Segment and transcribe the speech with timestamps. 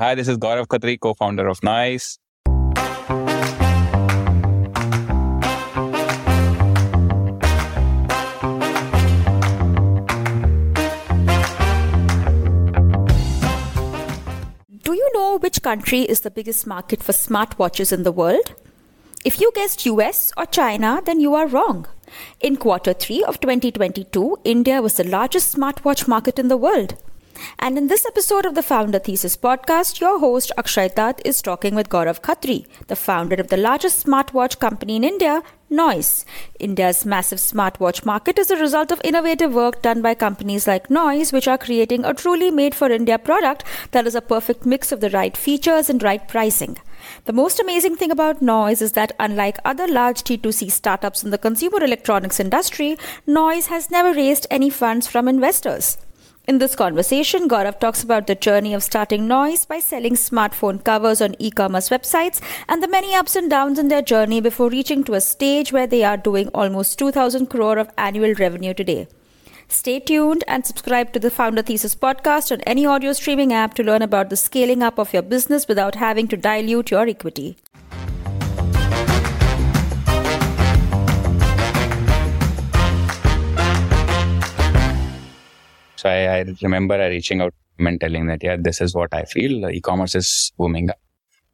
[0.00, 2.18] Hi, this is Gaurav Khatri, co-founder of Noise.
[14.82, 18.54] Do you know which country is the biggest market for smartwatches in the world?
[19.26, 21.86] If you guessed US or China, then you are wrong.
[22.40, 26.94] In quarter 3 of 2022, India was the largest smartwatch market in the world.
[27.58, 31.74] And in this episode of the Founder Thesis podcast, your host Akshay Datt is talking
[31.74, 36.24] with Gaurav Khatri, the founder of the largest smartwatch company in India, Noise.
[36.58, 41.32] India's massive smartwatch market is a result of innovative work done by companies like Noise,
[41.32, 43.62] which are creating a truly made for India product
[43.92, 46.76] that is a perfect mix of the right features and right pricing.
[47.26, 51.38] The most amazing thing about Noise is that unlike other large D2C startups in the
[51.38, 55.98] consumer electronics industry, Noise has never raised any funds from investors.
[56.48, 61.20] In this conversation, Gaurav talks about the journey of starting Noise by selling smartphone covers
[61.20, 65.04] on e commerce websites and the many ups and downs in their journey before reaching
[65.04, 69.06] to a stage where they are doing almost 2000 crore of annual revenue today.
[69.68, 73.84] Stay tuned and subscribe to the Founder Thesis podcast on any audio streaming app to
[73.84, 77.56] learn about the scaling up of your business without having to dilute your equity.
[86.00, 89.68] So I, I remember reaching out and telling that, yeah, this is what I feel.
[89.68, 90.98] E-commerce is booming up.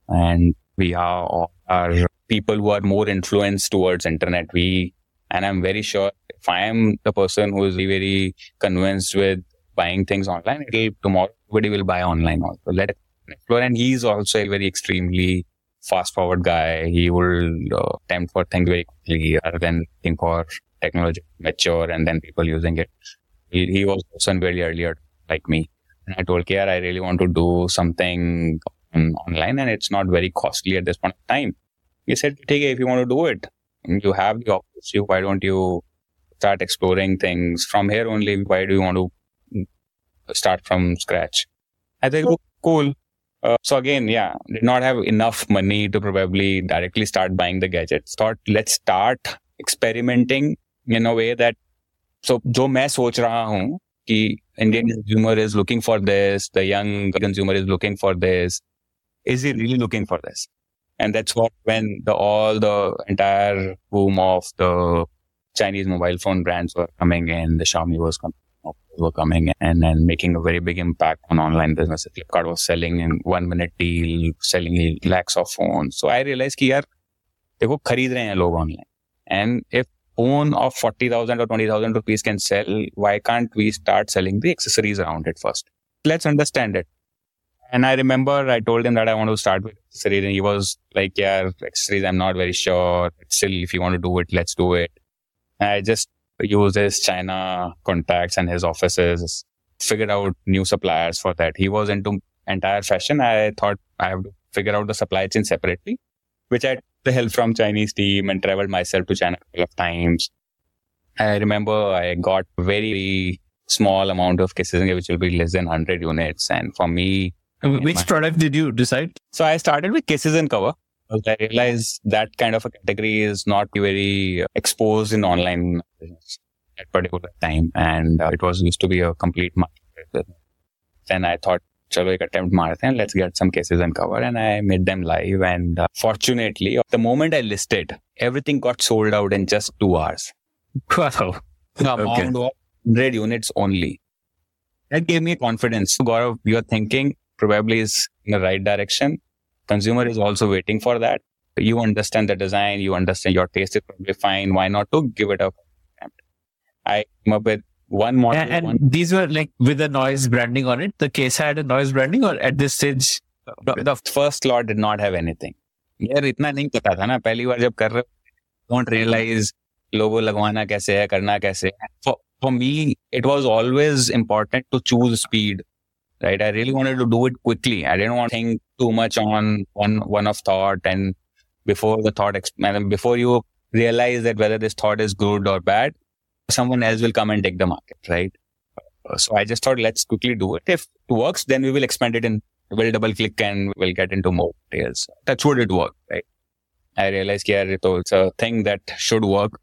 [0.08, 4.46] And we are, are people who are more influenced towards internet.
[4.52, 4.94] We,
[5.32, 9.40] and I'm very sure if I am the person who is very convinced with
[9.74, 12.60] buying things online, it'll tomorrow, everybody will buy online also.
[12.66, 13.62] Let it explore.
[13.62, 15.44] And he's also a very extremely
[15.82, 16.86] fast forward guy.
[16.86, 20.46] He will uh, attempt for things very quickly rather than looking for
[20.80, 22.90] technology mature and then people using it.
[23.50, 24.96] He, he was person very earlier
[25.28, 25.70] like me.
[26.06, 28.60] And I told KR, I really want to do something
[28.94, 31.56] on, online and it's not very costly at this point of time.
[32.06, 33.46] He said, take it if you want to do it.
[33.84, 35.00] You have the opportunity.
[35.00, 35.82] Why don't you
[36.38, 38.42] start exploring things from here only?
[38.42, 41.46] Why do you want to start from scratch?
[42.02, 42.92] I think, oh, cool.
[43.42, 47.68] Uh, so again, yeah, did not have enough money to probably directly start buying the
[47.68, 48.14] gadgets.
[48.14, 49.20] Thought, let's start
[49.60, 50.56] experimenting
[50.86, 51.56] in a way that
[52.26, 53.78] so जो मैं सोच रहा हूँ
[54.08, 54.18] कि
[54.64, 58.60] Indian consumer is looking for this, the young consumer is looking for this.
[59.24, 60.46] Is he really looking for this?
[60.98, 65.04] And that's what when the all the entire boom of the
[65.56, 68.34] Chinese mobile phone brands were coming in, the Xiaomi was coming
[68.98, 72.06] were coming and then making a very big impact on online business.
[72.16, 75.96] Flipkart was selling in one minute deal, selling lakhs of phones.
[75.96, 76.86] So I realized कि यार
[77.60, 78.86] देखो खरीद रहे हैं लोग online.
[79.30, 84.40] And if phone of 40,000 or 20,000 rupees can sell, why can't we start selling
[84.40, 85.70] the accessories around it first?
[86.04, 86.86] Let's understand it.
[87.72, 90.40] And I remember I told him that I want to start with accessories and he
[90.40, 93.10] was like, yeah, accessories, I'm not very sure.
[93.28, 94.90] Still, if you want to do it, let's do it.
[95.58, 96.08] And I just
[96.40, 99.44] used his China contacts and his offices,
[99.80, 101.54] figured out new suppliers for that.
[101.56, 103.20] He was into entire fashion.
[103.20, 105.98] I thought I have to figure out the supply chain separately,
[106.48, 109.76] which I the help from Chinese team and traveled myself to China a couple of
[109.76, 110.30] times.
[111.18, 116.02] I remember I got very small amount of cases which will be less than 100
[116.02, 116.50] units.
[116.50, 119.18] And for me, which my, product did you decide?
[119.32, 120.74] So I started with cases and cover.
[121.26, 126.38] I realized that kind of a category is not very exposed in online business
[126.78, 127.70] at particular time.
[127.74, 130.26] And uh, it was used to be a complete market.
[131.08, 131.62] Then I thought
[131.95, 135.01] चलो एक attempt मारते हैं let's get some cases and cover and I made them
[135.03, 140.31] live and fortunately the moment I listed everything got sold out in just two hours.
[140.97, 141.41] Wow.
[141.77, 142.35] Amount of
[142.85, 143.99] 100 units only.
[144.91, 145.97] That gave me confidence.
[145.97, 149.17] Gaurav, you're thinking probably is in the right direction.
[149.67, 151.21] Consumer is also waiting for that.
[151.57, 154.53] You understand the design, you understand your taste is probably fine.
[154.53, 155.51] Why not to give it a
[156.85, 158.41] I came up with one model.
[158.41, 158.77] And, and one.
[158.81, 160.93] these were like with the noise branding on it.
[160.97, 163.21] The case had a noise branding, or at this stage,
[163.65, 165.55] the, the first lot did not have anything.
[166.01, 168.01] यार इतना नहीं पता था ना पहली बार जब कर रहे
[168.71, 169.53] डोंट रियलाइज
[169.95, 172.13] लोगो लगवाना कैसे है करना कैसे है
[172.43, 175.59] for me it was always important to choose speed
[176.25, 179.19] right i really wanted to do it quickly i didn't want to think too much
[179.23, 179.51] on
[179.81, 181.13] one one of thought and
[181.71, 182.39] before the thought
[182.95, 183.35] before you
[183.81, 185.93] realize that whether this thought is good or bad
[186.50, 188.32] someone else will come and take the market, right?
[189.08, 190.62] Uh, so I just thought, let's quickly do it.
[190.66, 194.12] If it works, then we will expand it in, we'll double click and we'll get
[194.12, 195.08] into more details.
[195.24, 196.24] That's what it worked, right?
[196.96, 199.60] I realized, yeah, it's a thing that should work.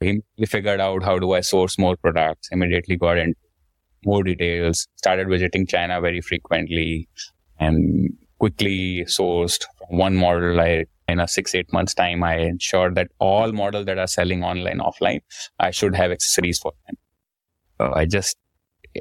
[0.00, 3.38] We figured out how do I source more products, immediately got into
[4.04, 7.08] more details, started visiting China very frequently
[7.60, 10.60] and quickly sourced from one model.
[10.60, 14.42] I in a six eight months time, I ensured that all models that are selling
[14.44, 15.20] online offline,
[15.58, 16.96] I should have accessories for them.
[17.80, 18.36] So I just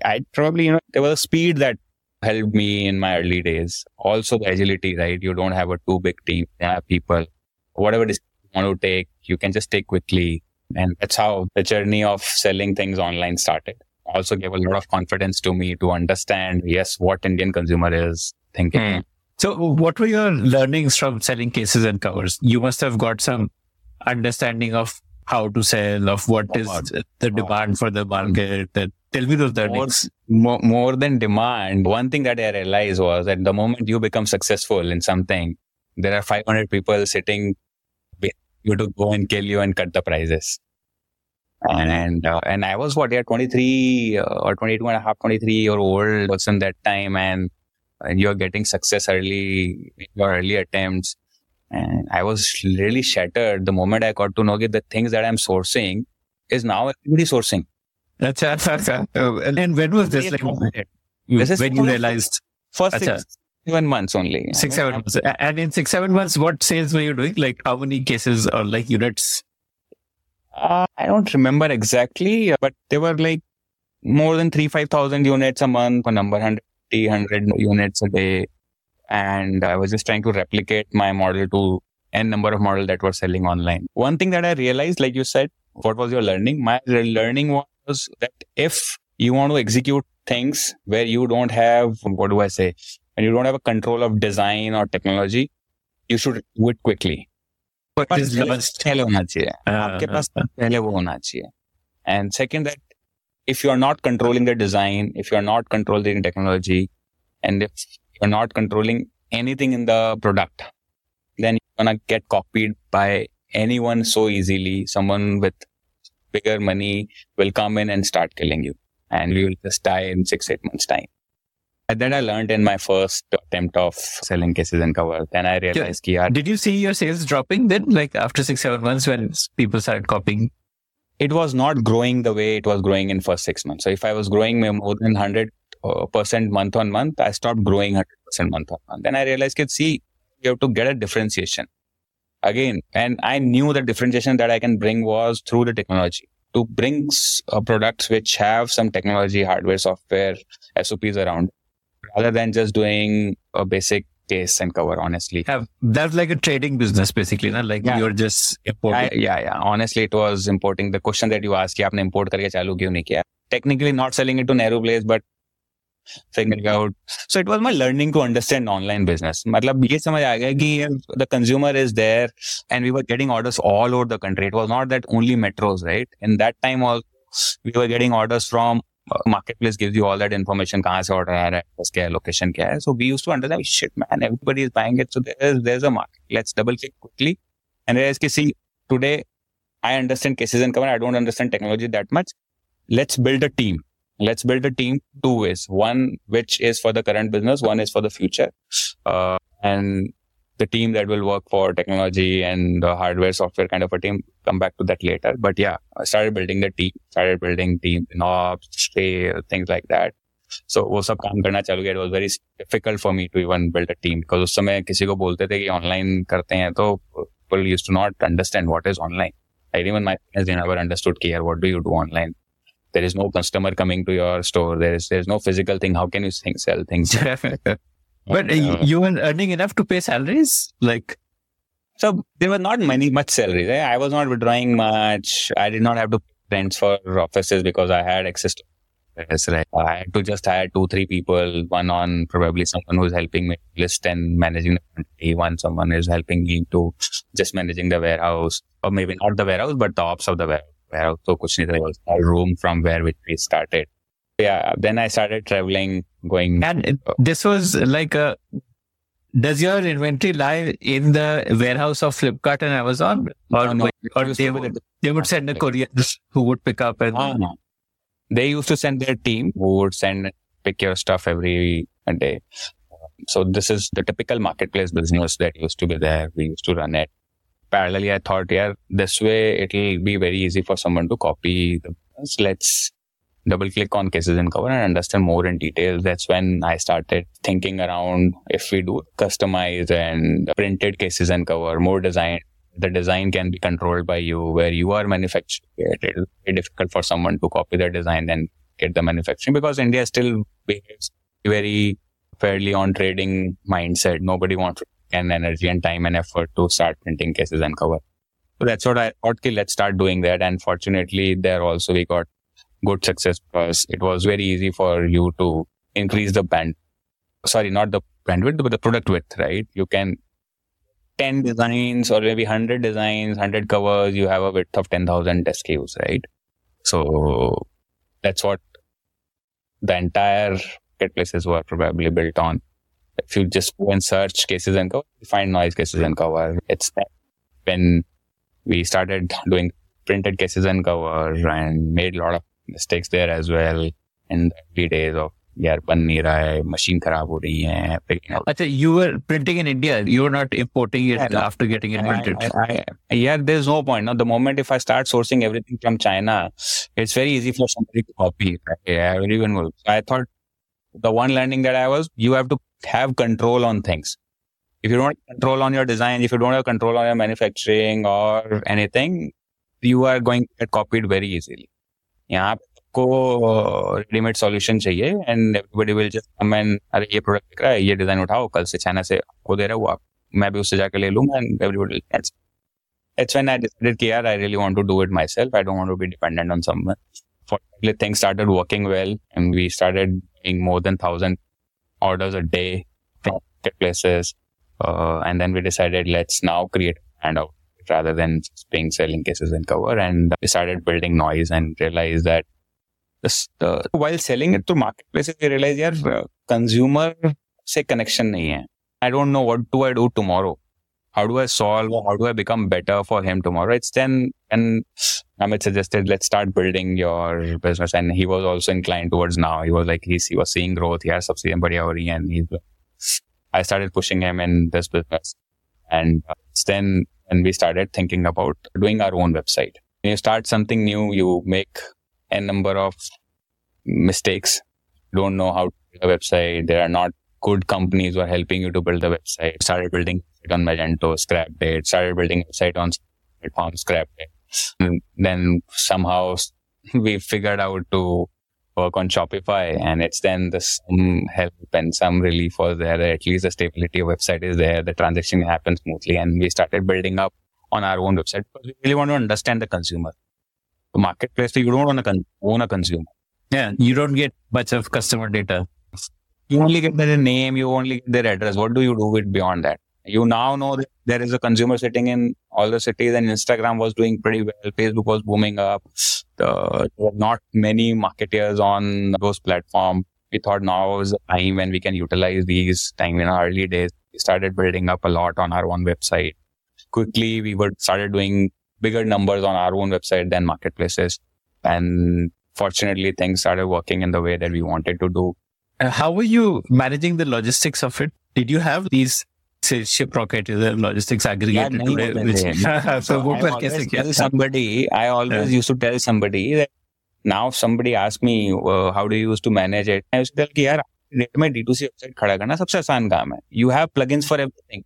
[0.04, 1.78] I probably you know there was a speed that
[2.22, 3.84] helped me in my early days.
[3.98, 5.22] Also the agility, right?
[5.22, 6.46] You don't have a too big team.
[6.60, 7.26] You have people,
[7.74, 10.44] whatever decision you want to take, you can just take quickly.
[10.76, 13.76] And that's how the journey of selling things online started.
[14.06, 18.34] Also gave a lot of confidence to me to understand, yes, what Indian consumer is
[18.54, 18.82] thinking.
[18.82, 19.00] Hmm.
[19.42, 22.38] So, what were your learnings from selling cases and covers?
[22.44, 23.50] You must have got some
[24.06, 26.68] understanding of how to sell, of what is
[27.18, 28.70] the demand for the market.
[28.76, 30.08] Tell me those learnings.
[30.28, 34.28] more, more than demand, one thing that I realized was that the moment you become
[34.28, 35.58] successful in something,
[35.98, 37.56] there are 500 people sitting
[38.62, 40.60] you to go and kill you and cut the prices.
[41.68, 45.52] And uh, and I was what yeah 23 uh, or 22 and a half 23
[45.52, 47.50] year old person that time and,
[48.04, 51.16] and you're getting success early in your early attempts
[51.72, 55.24] and I was really shattered the moment I got to know that the things that
[55.24, 56.06] I'm sourcing
[56.50, 57.66] is now everybody sourcing.
[58.20, 60.32] That's uh, and when was this?
[60.32, 60.88] Like,
[61.28, 64.50] This is when you realized First six, seven months only.
[64.54, 65.18] six, seven months.
[65.40, 67.34] And in six, seven months, what sales were you doing?
[67.36, 69.44] Like how many cases or like units?
[70.56, 73.42] Uh, I don't remember exactly, but they were like
[74.04, 76.38] more than three, 5,000 units a month, a number
[76.93, 78.47] 150, 100 units a day.
[79.09, 81.81] And I was just trying to replicate my model to
[82.13, 83.87] n number of models that were selling online.
[83.95, 86.63] One thing that I realized, like you said, what was your learning?
[86.65, 91.99] My re- learning was that if you want to execute things where you don't have,
[92.03, 92.75] what do I say?
[93.15, 95.51] When you don't have a control of design or technology,
[96.09, 97.29] you should do it quickly.
[97.95, 98.83] What पर is पहले- launched?
[98.85, 101.49] पहले होना चाहिए Uh, आपके पास uh, पहले वो होना चाहिए
[102.15, 102.79] and second that
[103.48, 106.90] if you are not controlling the design, if you are not controlling technology,
[107.44, 107.72] and if
[108.20, 110.64] you're not controlling anything in the product,
[111.38, 114.86] then you're gonna get copied by anyone so easily.
[114.86, 115.54] Someone with
[116.32, 118.74] bigger money will come in and start killing you,
[119.10, 121.06] and you will just die in six eight months time.
[121.90, 125.28] And then I learned in my first attempt of selling cases and cover.
[125.34, 126.30] Then I realized, yeah.
[126.30, 130.08] Did you see your sales dropping then, like after six seven months when people started
[130.08, 130.52] copying
[131.22, 133.84] it was not growing the way it was growing in first six months.
[133.84, 135.52] So if I was growing more than 100
[135.84, 139.04] uh, percent month on month, I stopped growing 100 percent month on month.
[139.04, 140.02] Then I realized that see,
[140.40, 141.68] you have to get a differentiation
[142.42, 142.82] again.
[142.94, 147.08] And I knew the differentiation that I can bring was through the technology to bring
[147.50, 150.36] uh, products which have some technology, hardware, software,
[150.82, 151.52] SOPs around
[152.16, 155.45] rather than just doing a basic case and cover, honestly.
[155.47, 157.99] Have that's like a trading business basically, not like Yeah.
[157.99, 159.21] you're just I, importing.
[159.23, 159.59] yeah, yeah.
[159.59, 160.91] Honestly, it was importing.
[160.91, 163.23] The question that you asked, कि आपने import करके चालू क्यों नहीं किया?
[163.51, 165.23] Technically not selling it to Nehru Place, but
[166.35, 166.93] figuring out.
[167.29, 169.43] So it was my learning to understand online business.
[169.47, 172.29] मतलब ये समझ आ गया कि the consumer is there
[172.71, 174.47] and we were getting orders all over the country.
[174.47, 176.09] It was not that only metros, right?
[176.21, 177.03] In that time also,
[177.65, 178.83] we were getting orders from
[179.28, 182.52] market place give you all that information कहाँ से order आ रहा है, उसके location
[182.52, 182.80] क्या है?
[182.80, 185.78] So we use to understand shit man everybody is buying it so there is there
[185.78, 187.32] is a market let's double check quickly
[187.88, 188.52] and there is कि see
[188.90, 189.14] today
[189.84, 192.36] I understand cases and cover I don't understand technology that much
[192.90, 193.78] let's build a team
[194.20, 197.94] let's build a team two ways one which is for the current business one is
[197.94, 198.52] for the future
[199.66, 200.12] and
[200.61, 204.23] the team that will work for technology and the hardware software kind of a team
[204.45, 208.07] come back to that later but yeah i started building the team started building team
[208.11, 210.15] in ops sales things like that
[210.73, 212.29] so वो सब काम करना चालू किया it was very
[212.63, 215.59] difficult for me to even build a team because उस समय किसी को बोलते थे
[215.59, 219.35] कि online करते हैं तो people used to not understand what is online
[219.75, 222.35] like even my parents they never understood कि यार what do you do online
[222.93, 226.07] there is no customer coming to your store there is there's no physical thing how
[226.07, 227.19] can you think, sell things
[228.28, 230.74] but uh, you were earning enough to pay salaries?
[230.82, 231.18] Like
[231.98, 233.70] So there were not many much salaries.
[233.70, 233.84] eh?
[233.84, 235.52] I was not withdrawing much.
[235.58, 238.64] I did not have to pay rents for offices because I had access to
[239.48, 239.68] right.
[239.78, 241.66] I had to just hire two, three people.
[241.68, 245.36] One on probably someone who's helping me list and managing the quantity.
[245.36, 246.94] One someone is helping me to
[247.36, 251.18] just managing the warehouse, or maybe not the warehouse, but the ops of the warehouse.
[251.26, 253.88] So tha, it was a room from where which we started.
[254.38, 254.74] Yeah.
[254.78, 256.64] Then I started traveling, going.
[256.64, 258.38] and this was like a
[259.40, 263.30] does your inventory lie in the warehouse of Flipkart and Amazon?
[263.52, 263.90] Or, No, no.
[264.16, 265.88] or they would they would send a courier
[266.32, 267.56] who would pick up and no.
[268.30, 270.32] They used to send their team who would send
[270.64, 272.42] pick your stuff every day.
[273.28, 276.30] So this is the typical marketplace business that used to be there.
[276.36, 277.10] We used to run it.
[277.72, 281.96] Parallelly, I thought, yeah, this way it'll be very easy for someone to copy the
[282.18, 282.40] business.
[282.40, 282.92] Let's
[283.48, 286.02] double click on cases and cover and understand more in detail.
[286.02, 291.80] That's when I started thinking around if we do customized and printed cases and cover,
[291.80, 292.40] more design.
[292.78, 296.00] The design can be controlled by you where you are manufacturing it.
[296.04, 300.06] It'll be difficult for someone to copy the design and get the manufacturing because India
[300.06, 301.12] still behaves
[301.46, 301.98] very
[302.40, 304.22] fairly on trading mindset.
[304.22, 304.84] Nobody wants
[305.14, 307.98] and energy and time and effort to start printing cases and cover.
[308.60, 310.42] So that's what I thought, okay, let's start doing that.
[310.42, 312.28] And fortunately, there also we got
[312.86, 316.76] good success because it was very easy for you to increase the band.
[317.46, 319.68] Sorry, not the bandwidth, but the product width, right?
[319.74, 320.18] You can
[321.18, 326.00] 10 designs or maybe 100 designs, 100 covers, you have a width of 10,000 SKUs,
[326.00, 326.24] right?
[326.84, 327.68] So
[328.22, 328.60] that's what
[329.82, 330.58] the entire
[331.00, 332.62] marketplaces were probably built on.
[333.18, 336.60] If you just go and search cases and cover, you find noise cases and cover.
[336.70, 336.92] It's
[337.66, 338.04] when
[338.66, 339.72] we started doing
[340.06, 343.89] printed cases and cover and made a lot of mistakes there as well
[344.31, 345.33] in the early days of
[345.65, 347.99] यार बन नहीं रहा है machine खराब हो रही है
[348.49, 352.03] अच्छा you were printing in India you were not importing it yeah, after getting it
[352.09, 355.79] printed I, I, yeah there's no point now the moment if I start sourcing everything
[355.85, 356.37] from China
[356.97, 360.29] it's very easy for somebody to copy yeah, everyone will I thought
[361.07, 364.17] the one learning that I was you have to have control on things
[364.83, 367.15] if you don't have control on your design if you don't have control on your
[367.15, 369.33] manufacturing or anything
[369.81, 371.69] you are going to get copied very easily
[372.32, 372.56] यहाँ
[372.96, 377.82] को readymade solution चाहिए and everybody will just come and अरे, ये product रहा है,
[377.84, 380.02] ये design उठाओ, कल से चाइना से को दे रहा हूँ आप,
[380.34, 382.32] मैं भी उससे जाकर ले लूँगा and everybody will catch
[383.18, 385.78] it's when I decided कि यार I really want to do it myself I don't
[385.78, 386.94] want to be dependent on someone
[387.50, 391.36] fortunately things started working well and we started doing more than 1000
[392.02, 392.64] orders a day
[393.24, 394.34] from places
[394.80, 397.54] and then we decided let's now create hand out
[397.90, 399.98] rather than being selling cases and cover.
[399.98, 402.46] And we started building noise and realized that
[403.22, 407.16] this, uh, while selling it to marketplaces, we realized, yeah, uh, consumer
[407.66, 408.66] say connection nahi hai.
[409.02, 410.58] I don't know what do I do tomorrow.
[411.12, 413.74] How do I solve how do I become better for him tomorrow?
[413.74, 414.86] It's then, and
[415.42, 417.94] Amit suggested, let's start building your business.
[417.94, 419.64] And he was also inclined towards now.
[419.64, 421.02] He was like, he's, he was seeing growth.
[421.04, 422.46] He has subsidy and he's,
[423.54, 425.36] I started pushing him in this business.
[425.90, 426.24] And
[426.66, 429.76] then when we started thinking about doing our own website.
[430.02, 431.80] When you start something new, you make
[432.30, 432.94] a number of
[433.86, 434.62] mistakes.
[435.16, 436.68] Don't know how to build a website.
[436.68, 437.12] There are not
[437.42, 439.64] good companies who are helping you to build the website.
[439.64, 441.88] Started building it on Magento, scrapped it.
[441.88, 442.92] Started building a site on
[443.42, 444.30] platform, scrapped it.
[444.80, 446.36] And then somehow
[446.94, 448.30] we figured out to
[448.78, 453.02] work on Shopify and it's then the some help and some relief was there.
[453.02, 454.82] At least the stability of website is there.
[454.82, 457.34] The transaction happens smoothly and we started building up
[457.72, 460.14] on our own website because we really want to understand the consumer.
[460.94, 463.06] The marketplace, so you don't want to con- own a consumer.
[463.52, 465.68] Yeah, you don't get much of customer data.
[466.50, 468.58] You only get their name, you only get their address.
[468.58, 469.80] What do you do with beyond that?
[470.04, 473.78] You now know that there is a consumer sitting in all the cities and Instagram
[473.78, 474.72] was doing pretty well.
[474.78, 475.84] Facebook was booming up.
[476.42, 480.06] Were not many marketeers on those platforms.
[480.32, 483.68] We thought now is the time when we can utilize these time in our early
[483.68, 483.92] days.
[484.14, 486.34] We started building up a lot on our own website.
[486.92, 491.20] Quickly, we were started doing bigger numbers on our own website than marketplaces.
[491.64, 495.34] And fortunately, things started working in the way that we wanted to do.
[495.80, 498.12] Uh, how were you managing the logistics of it?
[498.36, 499.26] Did you have these
[499.70, 502.24] a logistics aggregator yeah, today.
[502.24, 502.38] Which,
[503.06, 506.70] so, so I always tell somebody, I always used to tell somebody that
[507.24, 510.06] now if somebody asked me uh, how do you used to manage it.
[510.12, 510.82] I used to tell कि यार
[511.14, 513.40] net में D2C website खड़ा करना सबसे आसान काम है.
[513.52, 514.84] You have plugins for everything.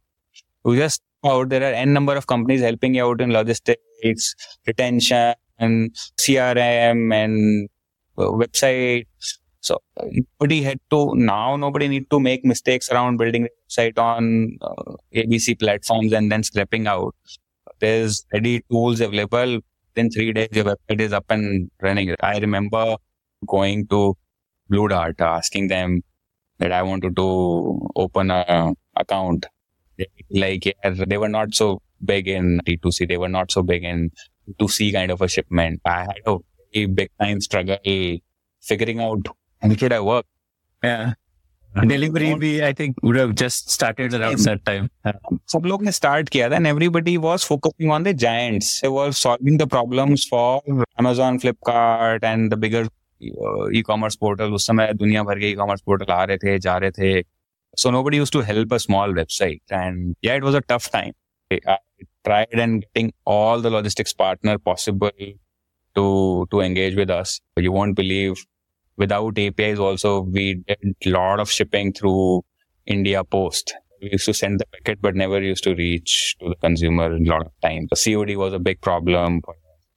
[0.65, 4.35] You just out there are n number of companies helping you out in logistics,
[4.67, 7.69] retention, and CRM and
[8.17, 9.05] uh, website
[9.65, 9.81] so
[10.39, 15.59] nobody had to now nobody need to make mistakes around building site on uh, ABC
[15.59, 17.15] platforms and then scrapping out.
[17.79, 19.59] There's ready tools available.
[19.95, 22.13] In three days, your website is up and running.
[22.19, 22.97] I remember
[23.47, 24.15] going to
[24.69, 26.03] Blue Dart, asking them
[26.59, 29.47] that I wanted to open a account.
[30.29, 33.07] Like yeah, they were not so big in D2C.
[33.07, 34.11] They were not so big in
[34.59, 35.81] 2C kind of a shipment.
[35.85, 36.21] I had
[36.73, 37.77] a big time struggle
[38.61, 39.27] figuring out
[39.61, 40.25] and the kid I work.
[40.83, 41.13] Yeah.
[41.87, 44.89] Delhivery I think would have just started around that time.
[45.45, 48.79] So, people started here, then everybody was focusing on the giants.
[48.79, 50.61] They were solving the problems for
[50.97, 54.53] Amazon, Flipkart, and the bigger uh, e-commerce portal.
[54.53, 57.23] उस समय दुनिया भर के e-commerce portal आ रहे थे, जा
[57.77, 61.11] So nobody used to help a small website, and yeah, it was a tough time.
[61.51, 61.77] I
[62.25, 65.11] tried and getting all the logistics partner possible
[65.95, 67.41] to to engage with us.
[67.57, 68.45] You won't believe
[68.97, 72.43] without APIs also we did a lot of shipping through
[72.85, 73.75] India Post.
[74.01, 77.19] We used to send the packet but never used to reach to the consumer a
[77.19, 77.87] lot of time.
[77.89, 79.41] The COD was a big problem.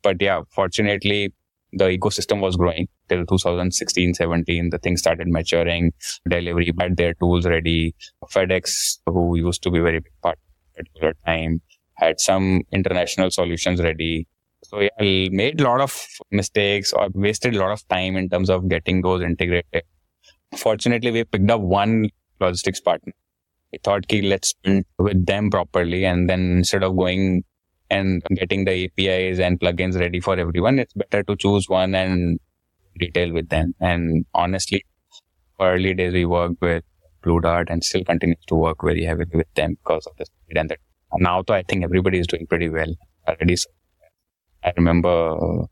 [0.03, 1.33] But yeah, fortunately
[1.73, 5.93] the ecosystem was growing till 2016 17 the things started maturing
[6.29, 7.95] Delhivery had their tools ready
[8.33, 10.39] fedex who used to be very big part
[10.79, 11.61] at particular time
[11.95, 14.27] had some international solutions ready
[14.69, 15.93] so yeah I made a lot of
[16.31, 19.85] mistakes or wasted a lot of time in terms of getting those integrated
[20.57, 21.95] fortunately we picked up one
[22.41, 23.13] logistics partner
[23.73, 27.45] we thought okay, let's build with them properly and then instead of going
[27.91, 32.39] and getting the APIs and plugins ready for everyone, it's better to choose one and
[33.01, 33.75] retail with them.
[33.81, 34.85] And honestly,
[35.57, 36.85] for early days, we worked with
[37.23, 40.59] Blue Dart and still continues to work very heavily with them because of the speed
[40.59, 40.79] and that.
[41.15, 42.95] Now, though, I think everybody is doing pretty well
[43.27, 43.57] already.
[43.57, 43.71] So
[44.65, 45.67] I remember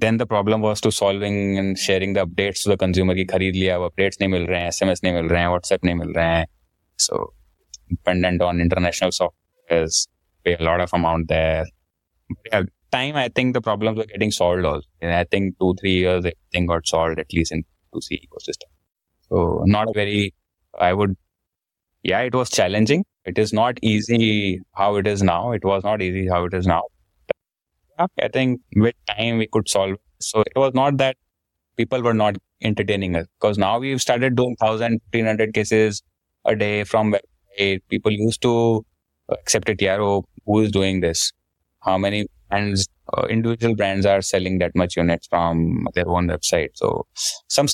[0.00, 3.56] then the problem was to solving and sharing the updates to the consumer ki khareed
[3.60, 6.44] liya updates nahi mil rahe sms nahi mil rahe whatsapp nahi mil rahe
[6.96, 7.32] so
[7.88, 9.88] dependent on international software
[10.44, 11.66] pay a lot of amount there.
[12.28, 14.86] But yeah, time I think the problems were getting solved also.
[15.02, 17.64] I think two, three years everything got solved at least in
[17.94, 18.70] 2C ecosystem.
[19.28, 20.34] So not very
[20.78, 21.16] I would
[22.02, 23.04] yeah, it was challenging.
[23.24, 25.52] It is not easy how it is now.
[25.52, 26.82] It was not easy how it is now.
[27.98, 29.96] I think with time we could solve.
[30.20, 31.16] So it was not that
[31.76, 36.02] people were not entertaining us because now we've started doing 1000 1500 cases
[36.44, 37.80] a day from website.
[37.88, 38.84] People used to
[39.30, 39.82] accept it.
[39.82, 41.32] Yeah, oh, who is doing this?
[41.80, 46.70] How many brands, uh, individual brands are selling that much units from their own website?
[46.74, 47.06] So
[47.48, 47.66] some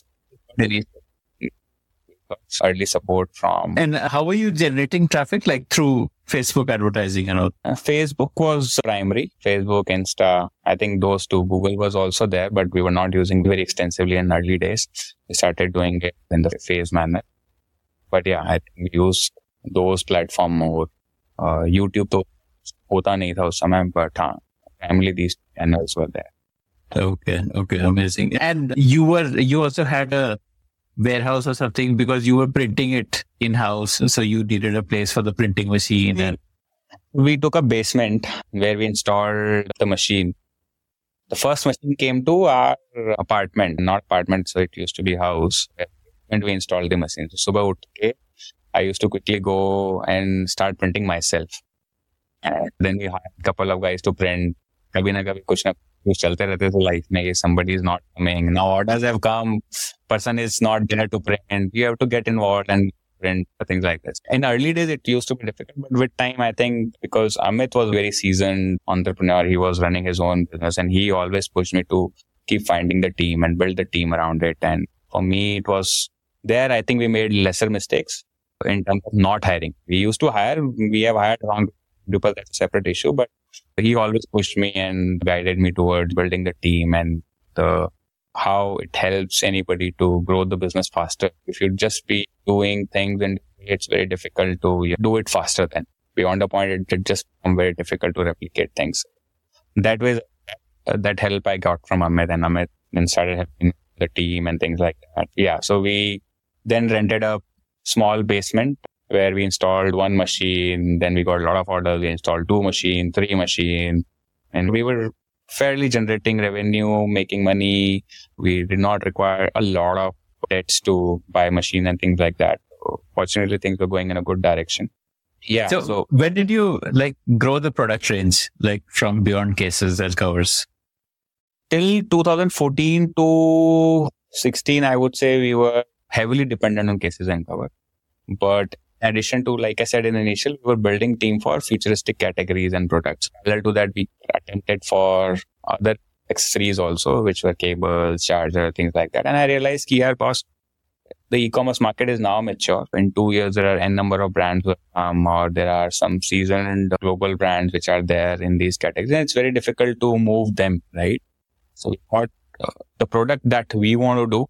[2.63, 3.75] early support from.
[3.77, 5.47] And how are you generating traffic?
[5.47, 7.52] Like through Facebook advertising and all?
[7.66, 9.32] Uh, Facebook was primary.
[9.46, 10.50] Facebook, Insta.
[10.66, 11.46] I think those two.
[11.46, 14.88] Google was also there, but we were not using very extensively in early days.
[15.28, 17.22] We started doing it in the phase manner.
[18.12, 19.32] But yeah, I think we use
[19.80, 20.88] those platform more.
[21.74, 22.20] YouTube तो
[22.92, 24.34] होता नहीं था उस समय but हाँ
[24.82, 26.38] family these channels were there
[26.98, 28.36] Okay, okay, amazing.
[28.38, 30.40] And you were you also had a
[30.98, 35.12] warehouse or something because you were printing it in house, so you needed a place
[35.12, 36.20] for the printing machine.
[36.20, 36.38] And
[37.14, 40.36] we took a basement where we installed the machine.
[41.30, 42.76] The first machine came to our
[43.18, 45.68] apartment, not apartment, so it used to be house.
[46.30, 47.30] And we installed the machine.
[47.32, 48.14] So subah utke
[48.74, 51.50] I used to quickly go and start printing myself.
[52.44, 54.56] And then we hired a couple of guys to print.
[54.96, 55.74] कभी ना कभी कुछ ना
[56.08, 59.60] कुछ चलते रहते थे life में somebody is not coming now orders have come
[60.14, 62.92] person is not there to print you have to get involved and
[63.24, 66.40] print things like this in early days it used to be difficult but with time
[66.46, 70.92] I think because Amit was very seasoned entrepreneur he was running his own business and
[70.92, 72.14] he always pushed me to
[72.48, 76.10] keep finding the team and build the team around it and for me it was
[76.44, 78.24] there I think we made lesser mistakes
[78.66, 79.74] in terms of not hiring.
[79.88, 81.68] We used to hire, we have hired wrong
[82.12, 83.30] people, that's a separate issue, but
[83.77, 87.23] he always pushed me and guided me towards building the team and
[87.55, 87.89] the
[88.37, 91.31] how it helps anybody to grow the business faster.
[91.47, 95.87] If you just be doing things and it's very difficult to do it faster then
[96.15, 99.05] beyond a point, it, just become very difficult to replicate things.
[99.77, 100.21] That was
[100.87, 104.61] uh, that help I got from Amit and Amit then started helping the team and
[104.61, 105.29] things like that.
[105.37, 105.61] Yeah.
[105.61, 106.23] So we
[106.65, 107.41] then rented a
[107.85, 110.99] small basement where we installed one machine.
[110.99, 112.01] Then we got a lot of orders.
[112.01, 114.05] We installed two machine, three machine,
[114.53, 115.11] and we were
[115.49, 118.05] fairly generating revenue, making money.
[118.37, 120.15] We did not require a lot of
[120.51, 122.61] debts to buy machine and things like that.
[122.83, 124.91] So fortunately, things were going in a good direction.
[125.43, 125.69] Yeah.
[125.69, 130.17] So, so when did you like grow the product range, like from beyond cases and
[130.17, 130.67] covers?
[131.71, 137.71] Till 2014 to 16, I would say we were heavily dependent on cases and cover.
[138.29, 142.19] But in addition to, like I said in initial, we were building team for futuristic
[142.19, 143.31] categories and products.
[143.45, 145.37] Parallel to that, we attempted for
[145.69, 145.97] other
[146.31, 149.27] accessories also, which were cables, charger, things like that.
[149.27, 150.43] And I realized here, boss,
[151.29, 152.87] the e-commerce market is now mature.
[152.95, 156.95] In two years, there are n number of brands, um, or there are some seasoned
[157.01, 159.11] global brands which are there in these categories.
[159.11, 161.23] And it's very difficult to move them, right?
[161.75, 164.47] So what uh, the product that we want to do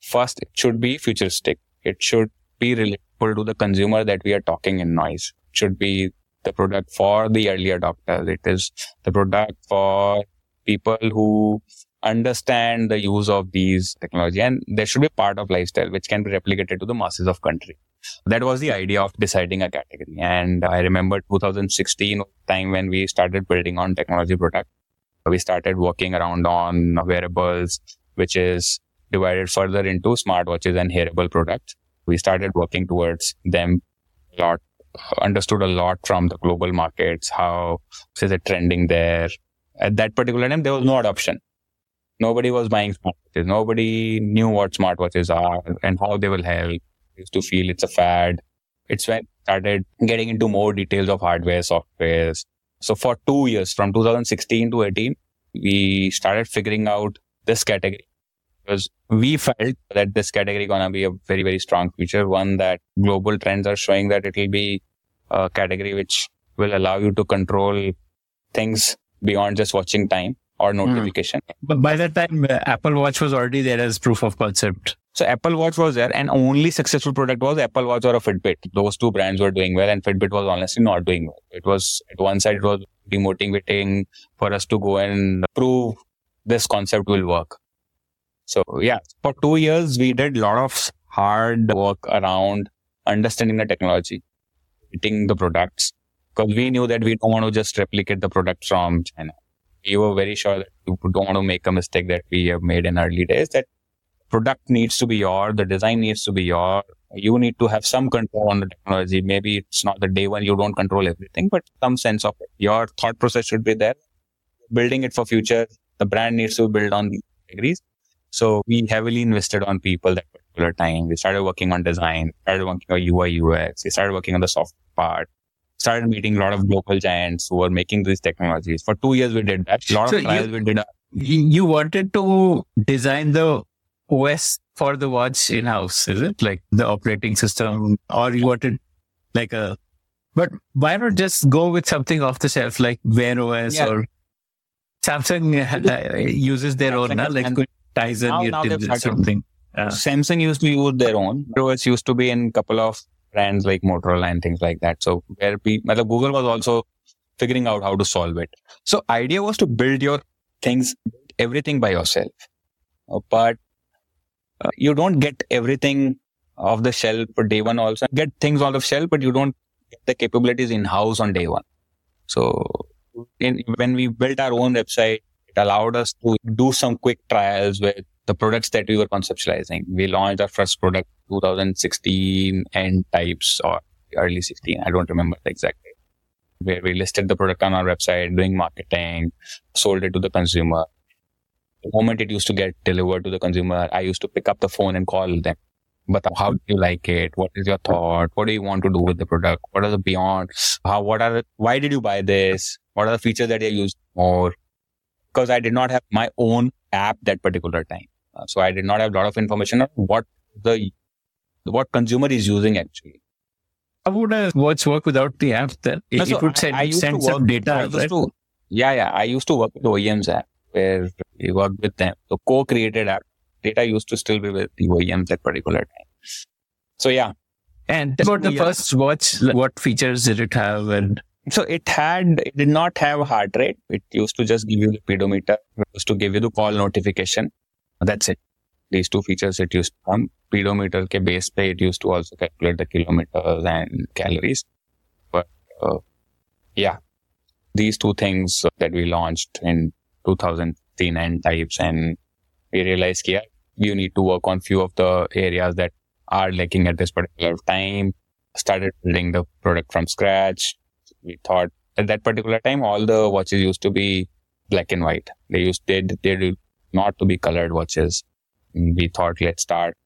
[0.00, 1.58] First, it should be futuristic.
[1.82, 5.32] It should be relatable to the consumer that we are talking in noise.
[5.52, 6.10] Should be
[6.44, 8.28] the product for the early adopters.
[8.28, 10.24] It is the product for
[10.64, 11.62] people who
[12.02, 16.22] understand the use of these technology and there should be part of lifestyle which can
[16.22, 17.76] be replicated to the masses of country.
[18.26, 20.18] That was the idea of deciding a category.
[20.20, 24.68] And I remember 2016 time when we started building on technology product.
[25.28, 27.80] we started working around on wearables,
[28.14, 28.78] which is
[29.10, 31.74] divided further into smartwatches and hearable products.
[32.06, 33.82] We started working towards them
[34.36, 34.60] a lot,
[35.20, 37.78] understood a lot from the global markets, how
[38.20, 39.28] is it trending there.
[39.78, 41.38] At that particular time, there was no adoption.
[42.18, 43.46] Nobody was buying smartwatches.
[43.46, 46.80] Nobody knew what smartwatches are and how they will help.
[47.16, 48.40] used to feel it's a fad.
[48.88, 52.32] It's when started getting into more details of hardware, software.
[52.80, 55.14] So for two years, from 2016 to 18,
[55.54, 58.06] we started figuring out this category
[58.66, 62.28] because we felt that this category gonna be a very very strong future.
[62.28, 64.82] One that global trends are showing that it will be
[65.30, 67.92] a category which will allow you to control
[68.52, 70.78] things beyond just watching time or hmm.
[70.78, 71.40] notification.
[71.40, 71.54] Mm.
[71.62, 74.96] But by that time, uh, Apple Watch was already there as proof of concept.
[75.12, 78.56] So Apple Watch was there, and only successful product was Apple Watch or a Fitbit.
[78.74, 81.42] Those two brands were doing well, and Fitbit was honestly not doing well.
[81.50, 84.06] It was at one side it was demotivating
[84.38, 85.96] for us to go and prove
[86.44, 87.58] this concept will work.
[88.46, 92.70] So yeah, for two years we did a lot of hard work around
[93.06, 94.22] understanding the technology,
[94.92, 95.92] getting the products,
[96.34, 99.32] because we knew that we don't want to just replicate the product from China
[99.86, 102.62] we were very sure that we don't want to make a mistake that we have
[102.62, 103.66] made in early days that
[104.30, 106.82] product needs to be your, the design needs to be your,
[107.14, 109.22] you need to have some control on the technology.
[109.22, 112.50] Maybe it's not the day one, you don't control everything, but some sense of it.
[112.58, 113.94] Your thought process should be there.
[114.72, 115.66] Building it for future.
[115.98, 117.80] The brand needs to build on these categories.
[118.36, 121.08] So we heavily invested on people that particular time.
[121.08, 123.84] We started working on design, started working on UI, UX.
[123.84, 125.30] We started working on the software part
[125.78, 128.82] started meeting a lot of local giants who were making these technologies.
[128.82, 129.88] For two years, we did that.
[129.90, 130.80] A lot so of trials you, we did.
[131.12, 133.62] You wanted to design the
[134.10, 136.42] OS for the watch in house, is it?
[136.42, 138.78] Like the operating system, or you wanted
[139.34, 139.76] like a,
[140.34, 143.88] but why not just go with something off the shelf like Wear OS yeah.
[143.88, 144.06] or
[145.02, 149.42] Samsung uh, uses their Samsung own, like Tizen now, now something.
[149.74, 151.46] Uh, Samsung used to use their own.
[151.58, 153.00] OS used to be in a couple of
[153.32, 155.02] brands like Motorola and things like that.
[155.02, 156.86] So where we, Google was also
[157.38, 158.54] figuring out how to solve it.
[158.84, 160.20] So idea was to build your
[160.62, 160.94] things,
[161.38, 162.32] everything by yourself.
[163.10, 163.56] Uh, but
[164.62, 166.18] uh, you don't get everything
[166.56, 168.06] off the shelf for day one also.
[168.14, 169.54] Get things off the shelf, but you don't
[169.90, 171.62] get the capabilities in house on day one.
[172.26, 172.86] So
[173.38, 175.22] in, when we built our own website, it
[175.56, 179.82] allowed us to do some quick trials with the products that we were conceptualizing.
[179.88, 183.80] We launched our first product 2016 and types or
[184.16, 184.82] early 16.
[184.84, 185.92] I don't remember the exact date.
[186.58, 189.32] Where we listed the product on our website, doing marketing,
[189.74, 190.84] sold it to the consumer.
[191.82, 194.60] The moment it used to get delivered to the consumer, I used to pick up
[194.60, 195.56] the phone and call them.
[196.08, 197.32] But how do you like it?
[197.34, 198.30] What is your thought?
[198.34, 199.62] What do you want to do with the product?
[199.72, 200.50] What are the beyond?
[200.84, 202.78] How, what are the, why did you buy this?
[202.94, 204.54] What are the features that you use more?
[205.36, 208.06] Because I did not have my own app that particular time.
[208.34, 210.24] Uh, so I did not have a lot of information on what
[210.62, 210.90] the
[211.64, 213.20] what consumer is using actually.
[214.06, 216.00] How would a watch work without the app then?
[216.10, 217.90] It, no, so it would send, I, I send some work, data.
[217.92, 218.08] Right?
[218.08, 218.28] To,
[218.68, 219.10] yeah, yeah.
[219.10, 222.14] I used to work with OEMs app where we worked with them.
[222.28, 223.22] So co-created app.
[223.62, 226.06] Data used to still be with the OEMs at particular time.
[226.98, 227.32] So yeah.
[227.88, 228.64] And about the yeah.
[228.64, 231.20] first watch, what features did it have and
[231.50, 233.78] so it had, it did not have heart rate.
[233.88, 235.58] It used to just give you the pedometer.
[235.76, 237.50] It used to give you the call notification.
[238.00, 238.38] That's it.
[238.90, 240.30] These two features it used to come.
[240.50, 244.64] Pedometer ke base pe it used to also calculate the kilometers and calories.
[245.32, 245.48] But
[245.82, 245.98] uh,
[246.74, 246.98] yeah,
[247.74, 249.92] these two things that we launched in
[250.26, 252.16] 2010 and types and
[252.72, 253.40] we realized yeah,
[253.76, 255.92] you need to work on few of the areas that
[256.28, 258.14] are lacking at this particular time.
[258.56, 260.76] Started building the product from scratch.
[261.26, 264.28] We thought at that particular time, all the watches used to be
[264.70, 265.28] black and white.
[265.50, 266.54] They used, they, they
[266.92, 268.22] not to be colored watches.
[268.74, 269.96] Mm, we thought let's start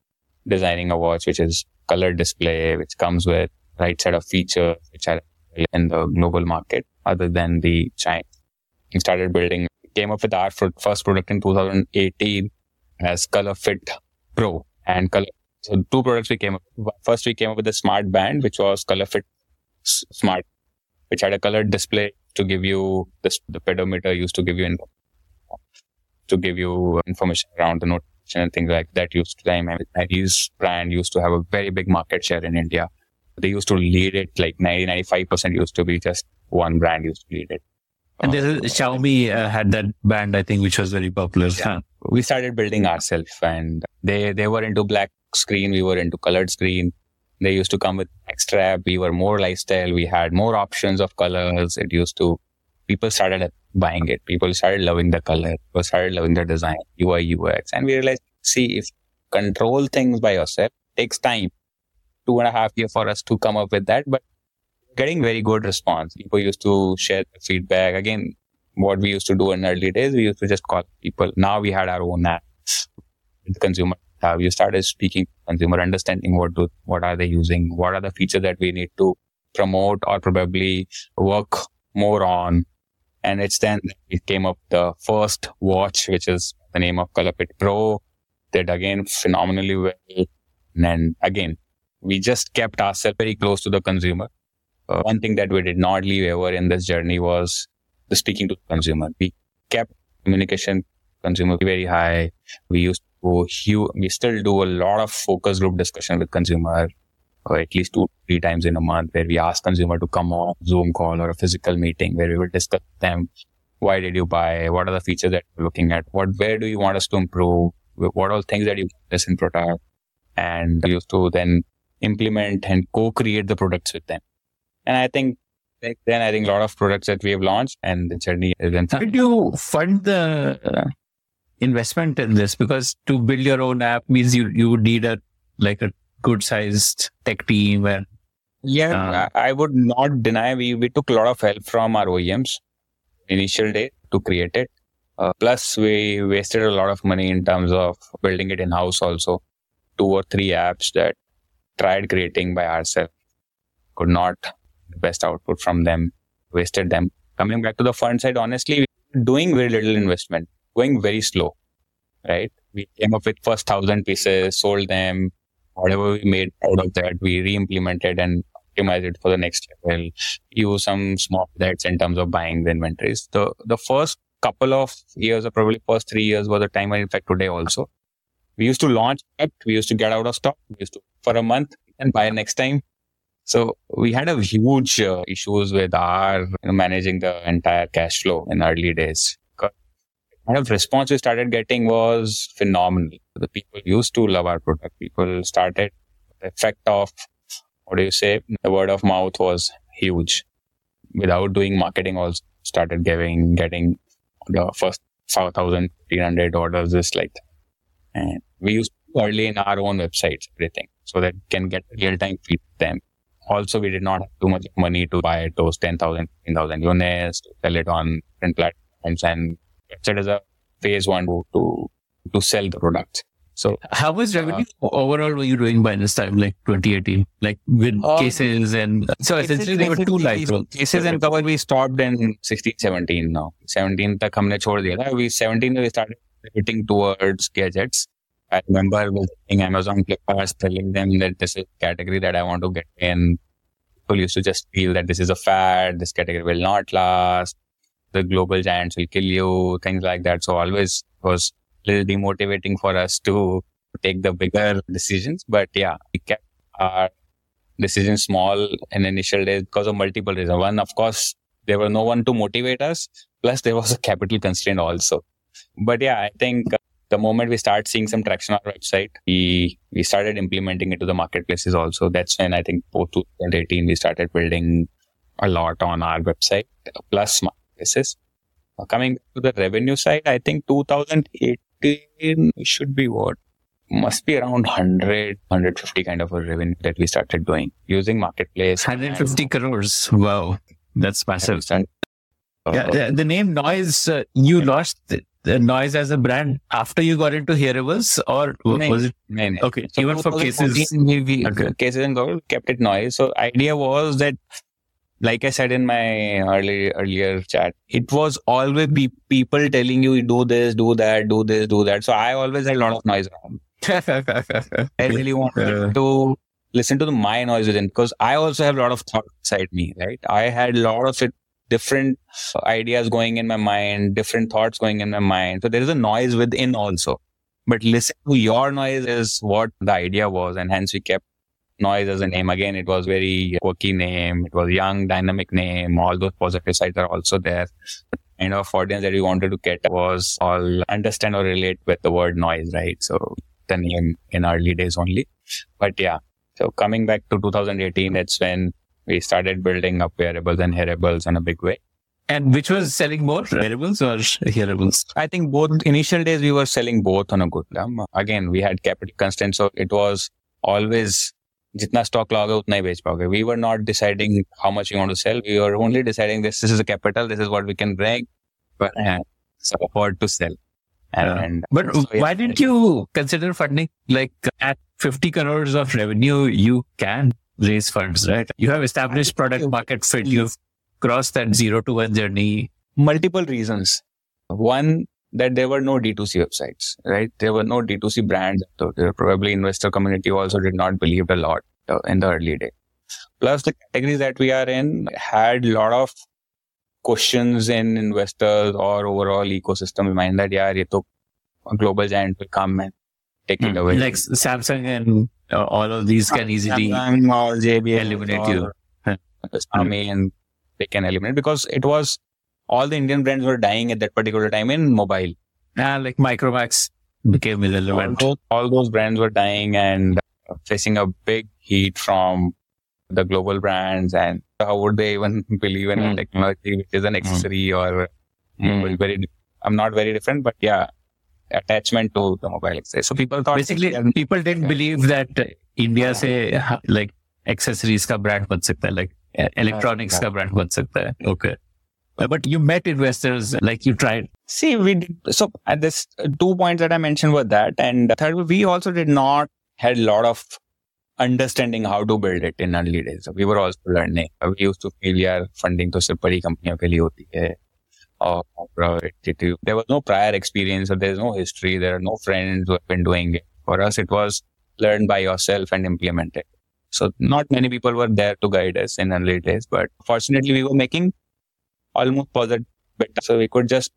[0.49, 5.07] designing a watch which is color display, which comes with right set of features which
[5.09, 5.21] are
[5.73, 8.23] in the global market other than the China.
[8.95, 12.51] We started building, came up with our first product in 2018
[13.01, 13.91] as Color Fit
[14.35, 15.27] Pro and Color.
[15.63, 16.63] So two products we came up.
[17.03, 19.27] First, we came up with a smart band, which was Color Fit
[19.83, 20.47] Smart,
[21.11, 24.77] which had a colored display to give you this, the pedometer used to give you
[26.29, 29.69] to give you information around the notification and things like that used to time.
[30.09, 32.89] His brand used to have a very big market share in India.
[33.37, 37.27] They used to lead it like 90, 95% used to be just one brand used
[37.29, 37.63] to lead it.
[38.23, 41.49] And uh, Xiaomi uh, had that band, I think, which was very popular.
[41.49, 41.81] Yeah.
[42.11, 45.71] We started building ourselves and they, they were into black screen.
[45.71, 46.93] We were into colored screen.
[47.41, 48.79] They used to come with extra.
[48.85, 49.93] We were more lifestyle.
[49.93, 51.77] We had more options of colors.
[51.77, 52.39] It used to
[52.87, 54.25] people started buying it.
[54.27, 55.57] People started loving the color.
[55.67, 57.73] People started loving the design, UI, UX.
[57.73, 58.89] And we realized, see, if
[59.31, 61.51] control things by yourself takes time,
[62.27, 64.23] two and a half year for us to come up with that, but
[64.97, 66.15] getting very good response.
[66.15, 67.95] People used to share feedback.
[67.95, 68.35] Again,
[68.75, 71.31] what we used to do in early days, we used to just call people.
[71.37, 72.43] Now we had our own app
[73.47, 73.97] with consumer.
[74.23, 78.11] Uh, we started speaking consumer, understanding what do, what are they using, what are the
[78.11, 79.17] features that we need to
[79.55, 81.57] promote or probably work
[81.95, 82.65] more on.
[83.23, 87.51] And it's then it came up the first watch, which is the name of ColorFit
[87.59, 88.01] Pro,
[88.53, 90.25] did again phenomenally well.
[90.77, 91.57] And again,
[92.01, 94.29] we just kept ourselves very close to the consumer.
[94.89, 97.69] Uh, one thing that we did not leave ever in this journey was
[98.09, 99.09] the speaking to the consumer.
[99.21, 99.35] We
[99.69, 99.93] kept
[100.25, 100.85] communication
[101.23, 102.31] consumer very high.
[102.69, 103.03] We used
[103.49, 106.89] huge, we still do a lot of focus group discussion with consumer
[107.47, 110.33] or at least two, three times in a month where we ask consumer to come
[110.33, 113.29] on Zoom call or a physical meeting where we will discuss them.
[113.79, 114.69] Why did you buy?
[114.69, 116.05] What are the features that you're looking at?
[116.13, 117.73] What, where do you want us to improve?
[117.95, 119.83] What all things that you want in product?
[120.37, 121.63] And we used to then
[122.01, 124.21] implement and co-create the products with them.
[124.87, 125.39] And I think
[125.81, 128.55] back then I think a lot of products that we have launched and the journey.
[128.61, 130.91] How did you fund the uh,
[131.61, 132.55] investment in this?
[132.55, 135.19] Because to build your own app means you, you would need a,
[135.59, 135.93] like a
[136.23, 138.07] good sized tech team and
[138.63, 142.07] yeah, uh, I would not deny we, we took a lot of help from our
[142.07, 142.57] OEMs
[143.29, 144.71] initial day to create it.
[145.17, 149.01] Uh, plus we wasted a lot of money in terms of building it in house
[149.01, 149.43] also.
[149.97, 151.17] Two or three apps that
[151.79, 153.13] tried creating by ourselves
[153.97, 154.37] could not
[154.91, 156.13] the best output from them,
[156.53, 157.11] wasted them.
[157.39, 158.87] Coming back to the fund side, honestly,
[159.25, 161.57] doing very little investment, going very slow,
[162.29, 162.53] right?
[162.73, 165.33] We came up with first thousand pieces, sold them,
[165.75, 170.11] whatever we made out of that, we re-implemented and optimized it for the next level.
[170.51, 173.29] Use some small bets in terms of buying the inventories.
[173.33, 176.93] The the first couple of years, or probably first three years, was the time.
[176.93, 177.89] In fact, today also,
[178.57, 179.53] we used to launch it.
[179.67, 180.57] We used to get out of stock.
[180.69, 182.83] We used to for a month and buy next time.
[183.45, 188.23] So we had a huge uh, issues with our you know, managing the entire cash
[188.23, 189.39] flow in early days
[190.47, 193.19] kind of response we started getting was phenomenal.
[193.35, 194.99] The people used to love our product.
[194.99, 195.93] People started
[196.41, 197.13] the effect of
[197.85, 198.41] what do you say?
[198.63, 200.45] The word of mouth was huge.
[201.15, 203.99] Without doing marketing, also started giving getting
[204.47, 207.43] the first 5,300 orders just like that.
[208.15, 212.39] And we used early in our own websites, everything, so that can get real time
[212.45, 213.01] feed them.
[213.49, 217.51] Also, we did not have too much money to buy those 10,000, 15,000 units, to
[217.65, 219.59] sell it on different platforms and
[219.91, 220.41] it as a
[220.81, 221.91] phase one to, to,
[222.33, 223.25] to sell the product.
[223.55, 227.59] So how was revenue uh, overall were you doing by this time, like 2018, like
[227.67, 230.51] with uh, cases and so essentially there were two lives.
[230.71, 233.53] Cases and cover we stopped in 16, 17 now.
[233.67, 236.17] 17 tak humne chhod diya We 17 we started
[236.55, 238.07] hitting towards gadgets.
[238.51, 242.71] I remember visiting Amazon Flipkart, telling them that this is category that I want to
[242.71, 243.39] get in.
[243.99, 247.57] People used to just feel that this is a fad, this category will not last
[248.13, 250.45] the global giants will kill you, things like that.
[250.45, 251.53] So always was
[251.87, 253.63] a little demotivating for us to
[254.03, 255.45] take the bigger decisions.
[255.49, 256.45] But yeah, we kept
[256.79, 257.11] our
[257.79, 260.59] decisions small in initial days because of multiple reasons.
[260.59, 261.35] One, of course,
[261.67, 263.09] there was no one to motivate us.
[263.43, 265.25] Plus, there was a capital constraint also.
[265.79, 269.11] But yeah, I think uh, the moment we start seeing some traction on our website,
[269.27, 272.09] we we started implementing it to the marketplaces also.
[272.09, 274.89] That's when I think post 2018 we started building
[275.41, 276.65] a lot on our website.
[277.11, 277.41] Plus,
[277.81, 278.17] basis.
[278.79, 283.37] Uh, coming to the revenue side, I think 2018 should be what?
[283.93, 288.87] Must be around 100, 150 kind of a revenue that we started doing using marketplace.
[288.87, 290.09] 150 crores.
[290.13, 290.59] Wow.
[290.95, 291.65] That's massive.
[292.67, 297.03] Uh, yeah, the name Noise, uh, you lost the, the, Noise as a brand after
[297.03, 299.15] you got into hearables or was it?
[299.63, 299.89] Okay.
[299.93, 300.93] So Even for cases.
[300.93, 301.73] We, we, okay.
[301.79, 303.17] Cases and gold kept it Noise.
[303.17, 304.37] So idea was that
[305.21, 310.23] like I said in my early earlier chat, it was always be people telling you
[310.23, 312.05] do this, do that, do this, do that.
[312.05, 313.61] So I always had a lot of noise around.
[314.99, 316.37] I really wanted to
[316.73, 319.69] listen to the, my noise within because I also have a lot of thought inside
[319.73, 320.21] me, right?
[320.29, 321.35] I had a lot of it,
[321.69, 322.19] different
[322.65, 325.63] ideas going in my mind, different thoughts going in my mind.
[325.63, 327.21] So there is a noise within also.
[327.67, 331.25] But listen to your noise is what the idea was, and hence we kept
[331.81, 332.51] Noise as a name.
[332.51, 334.47] Again, it was very quirky name.
[334.47, 335.99] It was young, dynamic name.
[335.99, 337.67] All those positive sides are also there.
[338.13, 342.01] The kind of audience that we wanted to get was all understand or relate with
[342.03, 343.03] the word noise, right?
[343.03, 343.35] So
[343.69, 345.29] the name in early days only.
[345.79, 346.19] But yeah.
[346.57, 348.73] So coming back to 2018, that's when
[349.07, 351.79] we started building up wearables and hearables in a big way.
[352.29, 355.05] And which was selling more, wearables or hearables?
[355.17, 358.01] I think both initial days we were selling both on a good term.
[358.15, 360.31] Again, we had capital constraints, so it was
[360.63, 361.33] always
[361.76, 365.14] जितना stock लाओगे उतना ही बेच पाओगे we were not deciding how much we want
[365.14, 367.76] to sell we were only deciding this this is a capital this is what we
[367.82, 368.28] can bring
[368.84, 369.20] but uh,
[369.58, 370.56] so afford to sell
[371.14, 372.22] and, but so, yeah.
[372.22, 378.28] why didn't you consider funding like at 50 crores of revenue you can raise funds
[378.30, 380.56] right you have established product market fit you've
[381.00, 384.02] crossed that zero to one journey multiple reasons
[384.48, 387.31] one that there were no D2C websites, right?
[387.39, 388.63] There were no D2C brands.
[388.79, 392.59] So there probably investor community also did not believe a lot uh, in the early
[392.59, 392.73] days.
[393.41, 396.13] Plus the categories that we are in had a lot of
[397.03, 401.05] questions in investors or overall ecosystem mind that yeah, ye to
[401.71, 402.93] a global giant will come and
[403.49, 403.69] take mm.
[403.69, 403.79] it hmm.
[403.79, 403.99] away.
[403.99, 408.75] Like Samsung and uh, all of these can easily Samsung or JBL eliminate or,
[409.07, 409.17] you.
[409.53, 410.33] Xiaomi and
[410.79, 412.19] they can eliminate because it was
[412.71, 415.35] all the Indian brands were dying at that particular time in mobile.
[415.77, 416.91] Yeah, like Micromax
[417.29, 418.23] became irrelevant.
[418.23, 420.19] All those, all those brands were dying and
[420.67, 422.55] facing a big heat from
[423.09, 424.15] the global brands.
[424.15, 426.17] And how would they even believe in mm.
[426.17, 427.79] technology, which is an accessory mm.
[427.79, 428.09] or
[428.61, 428.99] mm.
[428.99, 429.19] very,
[429.63, 430.87] I'm not very different, but yeah,
[431.51, 433.03] attachment to the mobile accessory.
[433.03, 434.69] So people thought basically people didn't yeah.
[434.69, 435.29] believe that
[435.77, 437.13] India say like
[437.47, 439.11] accessories ka brand ban sakta hai, like
[439.57, 441.27] electronics ka brand ban sakta hai.
[441.33, 441.57] Okay.
[442.20, 444.30] But you met investors like you tried.
[444.48, 445.18] See, we did.
[445.32, 447.74] So at this uh, two points that I mentioned were that.
[447.78, 450.46] And third, we also did not had a lot of
[451.18, 453.26] understanding how to build it in early days.
[453.26, 454.30] So we were also learning.
[454.42, 457.54] We used to feel yeah, funding to सिर्फ बड़ी कंपनियों के लिए होती है.
[458.22, 458.44] Or,
[459.64, 461.78] there was no prior experience or there's no history.
[461.78, 463.44] There are no friends who have been doing it.
[463.66, 464.42] For us, it was
[464.80, 466.48] learn by yourself and implement it.
[466.92, 470.64] So not many people were there to guide us in early days, but fortunately we
[470.64, 471.14] were making
[471.95, 472.67] almost positive.
[473.23, 473.93] So we could just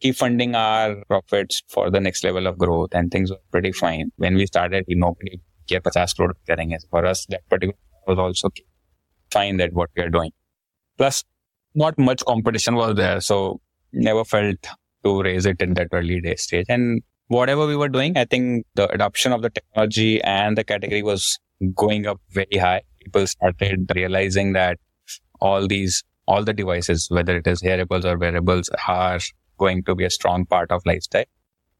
[0.00, 4.10] keep funding our profits for the next level of growth and things were pretty fine.
[4.16, 6.76] When we started, we nobody care 50 crore karenge.
[6.90, 8.50] For us, that particular was also
[9.30, 10.30] fine that what we are doing.
[10.96, 11.24] Plus,
[11.74, 13.20] not much competition was there.
[13.20, 13.60] So
[13.92, 14.66] never felt
[15.04, 16.66] to raise it in that early day stage.
[16.68, 21.02] And whatever we were doing, I think the adoption of the technology and the category
[21.02, 21.38] was
[21.74, 22.82] going up very high.
[23.00, 24.78] People started realizing that
[25.40, 29.18] all these all the devices, whether it is hearables or wearables, are
[29.58, 31.24] going to be a strong part of lifestyle.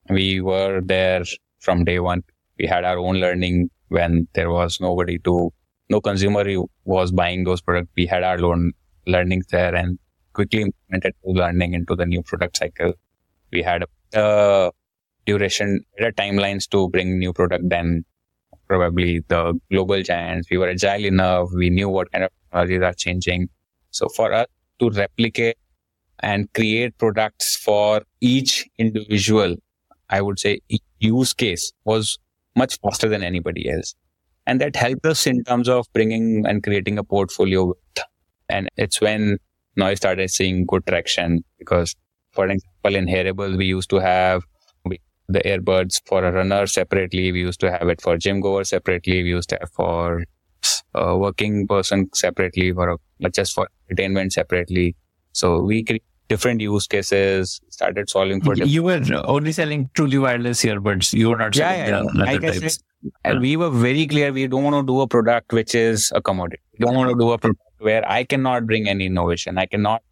[0.08, 1.24] We were there
[1.61, 2.22] from day one.
[2.58, 5.52] We had our own learning when there was nobody to,
[5.90, 6.44] no consumer
[6.84, 7.90] was buying those products.
[7.96, 8.72] We had our own
[9.06, 9.98] learnings there and
[10.32, 12.94] quickly implemented learning into the new product cycle.
[13.52, 13.84] We had
[14.14, 14.70] a uh,
[15.26, 18.04] duration, better timelines to bring new product than
[18.66, 20.48] probably the global giants.
[20.50, 21.48] We were agile enough.
[21.54, 23.48] We knew what kind of technologies are changing.
[23.90, 24.46] So for us
[24.81, 25.57] to replicate
[26.20, 29.57] and create products for each individual,
[30.11, 30.61] I would say
[30.98, 32.18] use case was
[32.57, 33.94] much faster than anybody else.
[34.46, 37.66] And that helped us in terms of bringing and creating a portfolio.
[37.66, 38.05] With,
[38.48, 39.38] and it's when
[39.81, 41.94] I started seeing good traction because,
[42.33, 44.42] for example, in hearables, we used to have
[45.31, 47.31] the earbuds for a runner separately.
[47.31, 49.22] We used to have it for gym goers separately.
[49.22, 50.24] We used to have for
[50.94, 54.96] a working person separately for a, just for entertainment separately.
[55.33, 58.55] So we create different use cases, started solving for.
[58.55, 61.12] You were only selling truly wireless earbuds.
[61.12, 62.37] You were not selling yeah, yeah, yeah.
[62.37, 62.79] other types.
[63.24, 64.33] And we were very clear.
[64.33, 66.62] We don't want to do a product which is a commodity.
[66.79, 69.57] We don't want to do a product where I cannot bring any innovation.
[69.57, 70.03] I cannot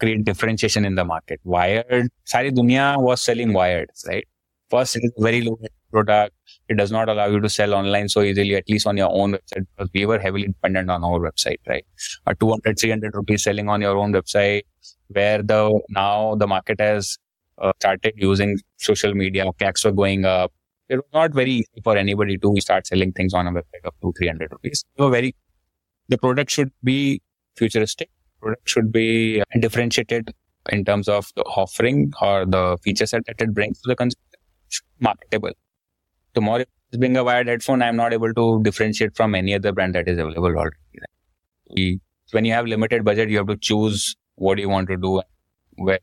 [0.00, 1.40] create differentiation in the market.
[1.44, 4.26] Wired, Sari Dunya was selling wired, right?
[4.68, 5.58] First, it is a very low
[5.90, 6.34] product.
[6.68, 9.32] It does not allow you to sell online so easily, at least on your own
[9.32, 11.84] website, because we were heavily dependent on our website, right?
[12.26, 14.62] A 200, 300 rupees selling on your own website,
[15.08, 17.18] where the now the market has
[17.58, 20.52] uh, started using social media, CACs were going up.
[20.88, 23.94] It was not very easy for anybody to start selling things on a website of
[24.02, 24.84] two, 300 rupees.
[24.98, 25.34] Very,
[26.08, 27.22] the product should be
[27.56, 28.10] futuristic.
[28.40, 30.32] Product should be differentiated
[30.70, 34.22] in terms of the offering or the feature set that it brings to the consumer.
[35.00, 35.52] Marketable
[36.36, 39.94] tomorrow is being a wired headphone, I'm not able to differentiate from any other brand
[39.94, 42.00] that is available already.
[42.32, 45.22] when you have limited budget, you have to choose what you want to do,
[45.76, 45.98] where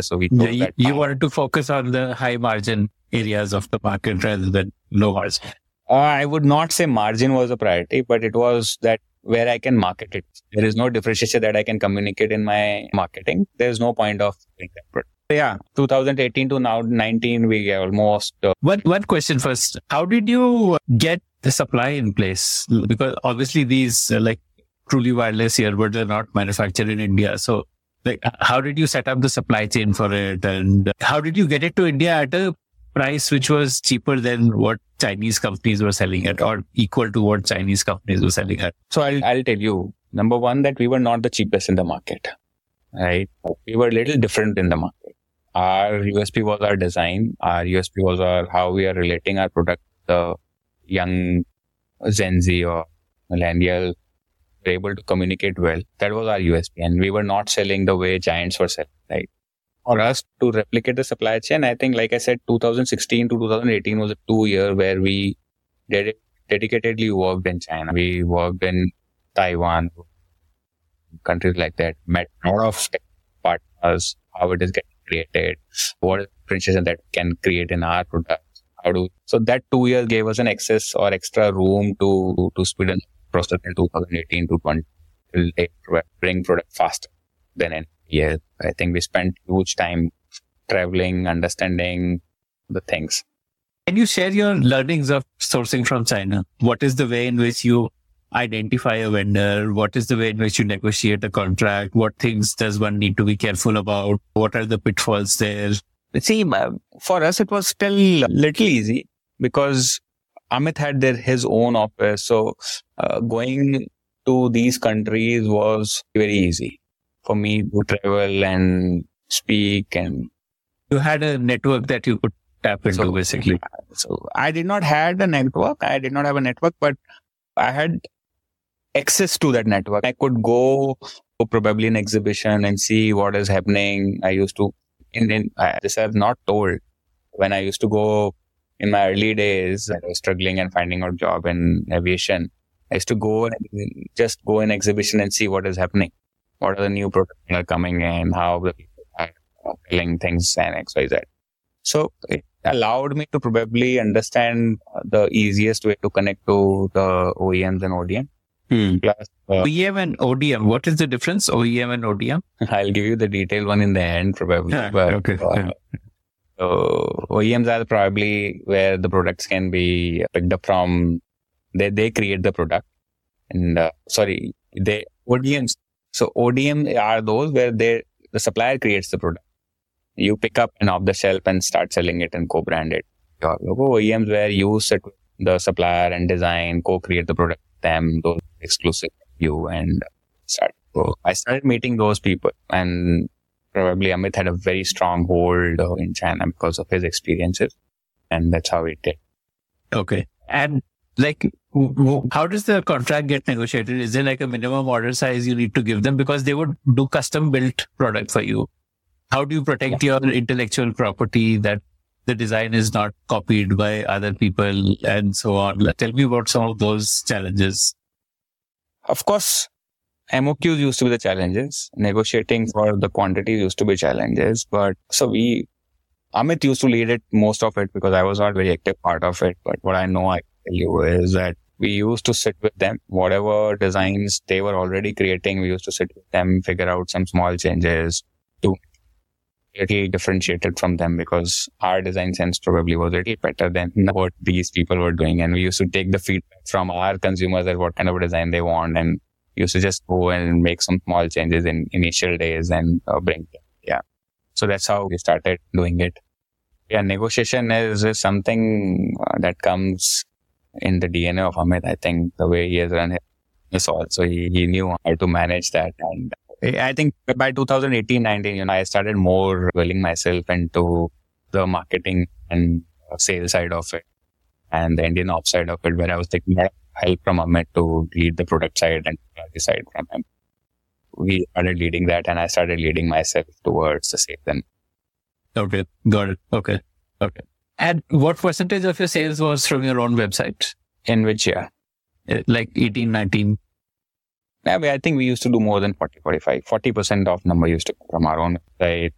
[0.00, 3.80] so we yeah, you, you wanted to focus on the high margin areas of the
[3.82, 5.52] market rather than low margin.
[5.90, 9.58] Uh, I would not say margin was a priority, but it was that where I
[9.58, 10.26] can market it.
[10.52, 13.46] There is no differentiation that I can communicate in my marketing.
[13.56, 18.80] There's no point of doing that yeah 2018 to now 19 we almost uh, one
[18.80, 24.20] one question first how did you get the supply in place because obviously these uh,
[24.20, 24.40] like
[24.90, 27.64] truly wireless earbuds are not manufactured in india so
[28.08, 30.44] Like, how did you set up the supply chain for it?
[30.44, 32.54] And how did you get it to India at a
[32.98, 37.44] price which was cheaper than what Chinese companies were selling at or equal to what
[37.46, 38.74] Chinese companies were selling at?
[38.90, 41.84] So I'll, I'll tell you, number one, that we were not the cheapest in the
[41.84, 42.28] market,
[42.92, 43.28] right?
[43.66, 44.97] We were a little different in the market.
[45.62, 47.36] Our USP was our design.
[47.40, 50.34] Our USP was our, how we are relating our product, the
[50.86, 51.44] young
[52.10, 52.86] Gen Z or
[53.30, 53.94] millennial
[54.64, 55.80] were able to communicate well.
[55.98, 56.84] That was our USP.
[56.84, 59.28] And we were not selling the way giants were selling, right?
[59.84, 63.98] For us to replicate the supply chain, I think, like I said, 2016 to 2018
[64.00, 65.36] was a two year where we
[65.90, 66.14] ded-
[66.50, 67.92] dedicatedly worked in China.
[67.94, 68.90] We worked in
[69.36, 69.90] Taiwan,
[71.24, 72.88] countries like that, met a lot of
[73.42, 75.56] partners, how it is getting created,
[76.00, 78.44] what differentiation that can create in our product.
[78.84, 82.64] How do so that two years gave us an excess or extra room to to
[82.64, 82.98] speed up
[83.32, 84.82] process in 2018 to 20
[86.20, 87.08] bring product faster
[87.56, 88.38] than any year.
[88.62, 90.10] I think we spent huge time
[90.68, 92.20] traveling, understanding
[92.68, 93.24] the things.
[93.86, 96.44] Can you share your learnings of sourcing from China?
[96.60, 97.88] What is the way in which you
[98.34, 99.72] identify a vendor?
[99.72, 101.94] What is the way in which you negotiate a contract?
[101.94, 104.20] What things does one need to be careful about?
[104.34, 105.72] What are the pitfalls there?
[106.20, 106.44] See,
[107.00, 109.06] for us, it was still little easy
[109.40, 110.00] because
[110.50, 112.24] Amit had their, his own office.
[112.24, 112.54] So
[112.96, 113.86] uh, going
[114.28, 116.80] to these countries was very easy
[117.24, 120.28] for me to travel and speak and
[120.90, 123.58] you had a network that you could tap into so, basically
[123.92, 126.96] so i did not had a network i did not have a network but
[127.56, 127.98] i had
[128.98, 130.96] access to that network i could go
[131.40, 134.72] to probably an exhibition and see what is happening i used to
[135.12, 136.78] in, in I, this i have not told
[137.32, 138.34] when i used to go
[138.80, 142.50] in my early days, I was struggling and finding a job in aviation.
[142.90, 143.54] I used to go and
[144.16, 146.12] just go in exhibition and see what is happening.
[146.58, 149.30] What are the new products are coming in, how the people are
[149.90, 151.16] selling things and X, Y, Z.
[151.82, 157.82] So it allowed me to probably understand the easiest way to connect to the OEMs
[157.82, 158.28] and ODM.
[158.70, 158.98] Hmm.
[158.98, 160.64] Plus, uh, OEM and ODM.
[160.64, 161.48] What is the difference?
[161.48, 162.42] OEM and ODM?
[162.68, 164.72] I'll give you the detailed one in the end, probably.
[164.72, 165.38] But, okay.
[165.40, 165.70] Uh,
[166.58, 171.22] so OEMs are probably where the products can be picked up from.
[171.74, 172.86] They they create the product,
[173.50, 175.76] and uh, sorry, they ODMs.
[176.12, 178.02] So ODM are those where they
[178.32, 179.44] the supplier creates the product.
[180.16, 183.06] You pick up and off the shelf and start selling it and co-brand it.
[183.40, 188.20] Your logo OEMs where you sit with the supplier and design, co-create the product them,
[188.22, 190.02] those exclusive you and
[190.46, 190.74] start.
[190.94, 193.28] So I started meeting those people and
[193.72, 197.76] probably Amit had a very strong hold in China because of his experiences.
[198.30, 199.16] And that's how it did.
[199.92, 200.26] Okay.
[200.48, 200.82] And
[201.16, 201.50] like,
[202.32, 204.00] how does the contract get negotiated?
[204.00, 206.16] Is there like a minimum order size you need to give them?
[206.16, 208.68] Because they would do custom built product for you.
[209.30, 210.18] How do you protect yeah.
[210.20, 211.82] your intellectual property that
[212.26, 215.78] the design is not copied by other people and so on?
[215.96, 217.94] Tell me about some of those challenges.
[219.08, 219.68] Of course,
[220.32, 221.90] MOQs used to be the challenges.
[221.96, 224.66] Negotiating for the quantity used to be challenges.
[224.70, 225.68] But so we,
[226.34, 229.24] Amit used to lead it most of it because I was not very active part
[229.24, 229.56] of it.
[229.64, 232.98] But what I know I tell you is that we used to sit with them,
[233.06, 237.26] whatever designs they were already creating, we used to sit with them, figure out some
[237.26, 238.24] small changes
[238.62, 238.74] to
[239.78, 244.32] little differentiated from them because our design sense probably was a little better than what
[244.40, 245.40] these people were doing.
[245.40, 248.50] And we used to take the feedback from our consumers at what kind of design
[248.50, 249.20] they want and
[249.56, 253.46] used to just go and make some small changes in initial days and uh, bring
[253.52, 253.62] them.
[253.82, 254.00] Yeah.
[254.54, 256.18] So that's how we started doing it.
[256.88, 260.24] Yeah, negotiation is, is something uh, that comes
[260.80, 261.84] in the DNA of Amit.
[261.84, 263.18] I think the way he has run
[263.70, 265.92] his also he, he knew how to manage that.
[265.98, 266.32] And
[266.62, 271.10] I think by 2018, 19, you know, I started more willing myself into
[271.52, 272.82] the marketing and
[273.18, 274.04] sales side of it
[274.70, 276.56] and the Indian ops side of it, where I was taking
[276.94, 280.24] help from Amit to lead the product side and technology side from him.
[281.16, 284.62] We started leading that and I started leading myself towards the sales then.
[285.56, 285.84] Okay.
[286.08, 286.38] Got it.
[286.52, 286.80] Okay.
[287.20, 287.40] Okay.
[287.78, 290.74] And what percentage of your sales was from your own website?
[291.04, 291.70] In which year?
[292.28, 293.58] Uh, like 18, 19?
[294.76, 296.64] Mean, I think we used to do more than 40, 45.
[296.64, 299.12] 40% of number used to come from our own website.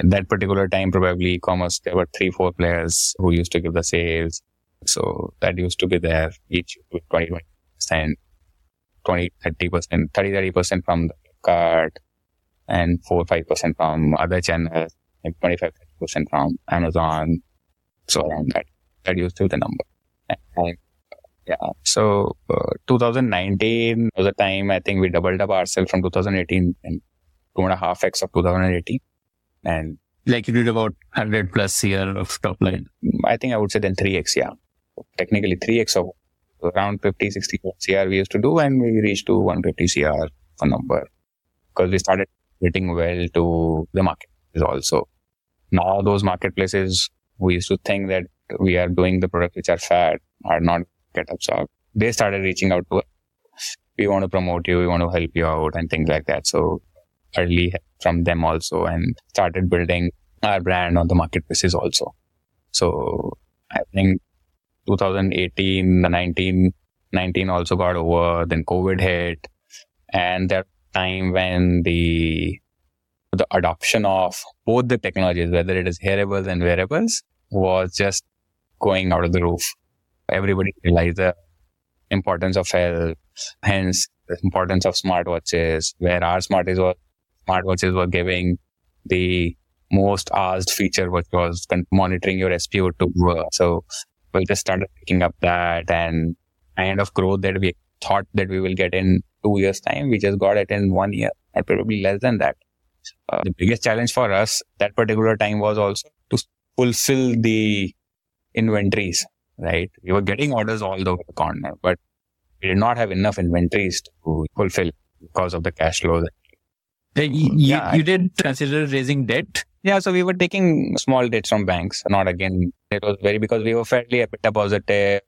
[0.00, 3.74] At that particular time, probably e-commerce, there were three, four players who used to give
[3.74, 4.42] the sales.
[4.86, 6.76] So that used to be there each
[7.10, 7.30] 20,
[7.80, 8.14] 20%,
[9.04, 12.00] 20, 30%, 30, 30% from the card
[12.68, 14.94] and 4, 5% from other channels
[15.24, 17.42] and 25, 30% from Amazon.
[18.08, 18.66] So around that,
[19.04, 19.84] that used to be the number.
[20.56, 20.76] And,
[21.46, 21.56] yeah.
[21.84, 27.00] So uh, 2019 was the time I think we doubled up ourselves from 2018 and
[27.56, 28.98] two and a half X of 2018.
[29.64, 32.86] And like you did about 100 plus year of top line.
[33.24, 34.50] I think I would say then 3X, yeah.
[35.18, 36.10] Technically 3X of
[36.74, 40.26] around 50, 60 CR we used to do and we reached to 150 CR
[40.58, 41.06] for number
[41.68, 42.28] because we started
[42.62, 45.08] getting well to the market is also.
[45.70, 48.24] Now those marketplaces, we used to think that
[48.58, 50.82] we are doing the products which are fat are not
[51.16, 51.70] get absorbed.
[51.94, 53.76] They started reaching out to us.
[53.98, 54.78] We want to promote you.
[54.78, 56.46] We want to help you out and things like that.
[56.46, 56.82] So
[57.36, 60.10] early from them also and started building
[60.42, 62.14] our brand on the marketplaces also.
[62.72, 63.38] So
[63.72, 64.20] I think
[64.86, 66.72] 2018, the 19,
[67.12, 69.46] 19 also got over, then COVID hit
[70.12, 72.60] and that time when the
[73.32, 78.24] the adoption of both the technologies, whether it is hearables and wearables, was just
[78.80, 79.74] going out of the roof.
[80.28, 81.34] Everybody realized the
[82.10, 83.16] importance of health,
[83.62, 86.94] hence the importance of smartwatches, where our smartwatches were,
[87.48, 88.58] smartwatches were giving
[89.04, 89.56] the
[89.92, 93.46] most asked feature, which was monitoring your SpO2.
[93.52, 93.84] So
[94.34, 96.36] we just started picking up that and
[96.76, 100.10] kind of growth that we thought that we will get in two years time.
[100.10, 102.56] We just got it in one year or probably less than that.
[103.28, 106.38] Uh, the biggest challenge for us that particular time was also to
[106.76, 107.94] fulfill the
[108.54, 109.24] inventories,
[109.58, 109.90] right?
[110.02, 111.98] We were getting orders all over the corner, but
[112.62, 114.90] we did not have enough inventories to fulfill
[115.20, 116.24] because of the cash flow.
[117.14, 119.64] You, yeah, you did consider raising debt?
[119.82, 122.02] Yeah, so we were taking small debts from banks.
[122.08, 125.20] Not again, it was very because we were fairly EBITDA positive.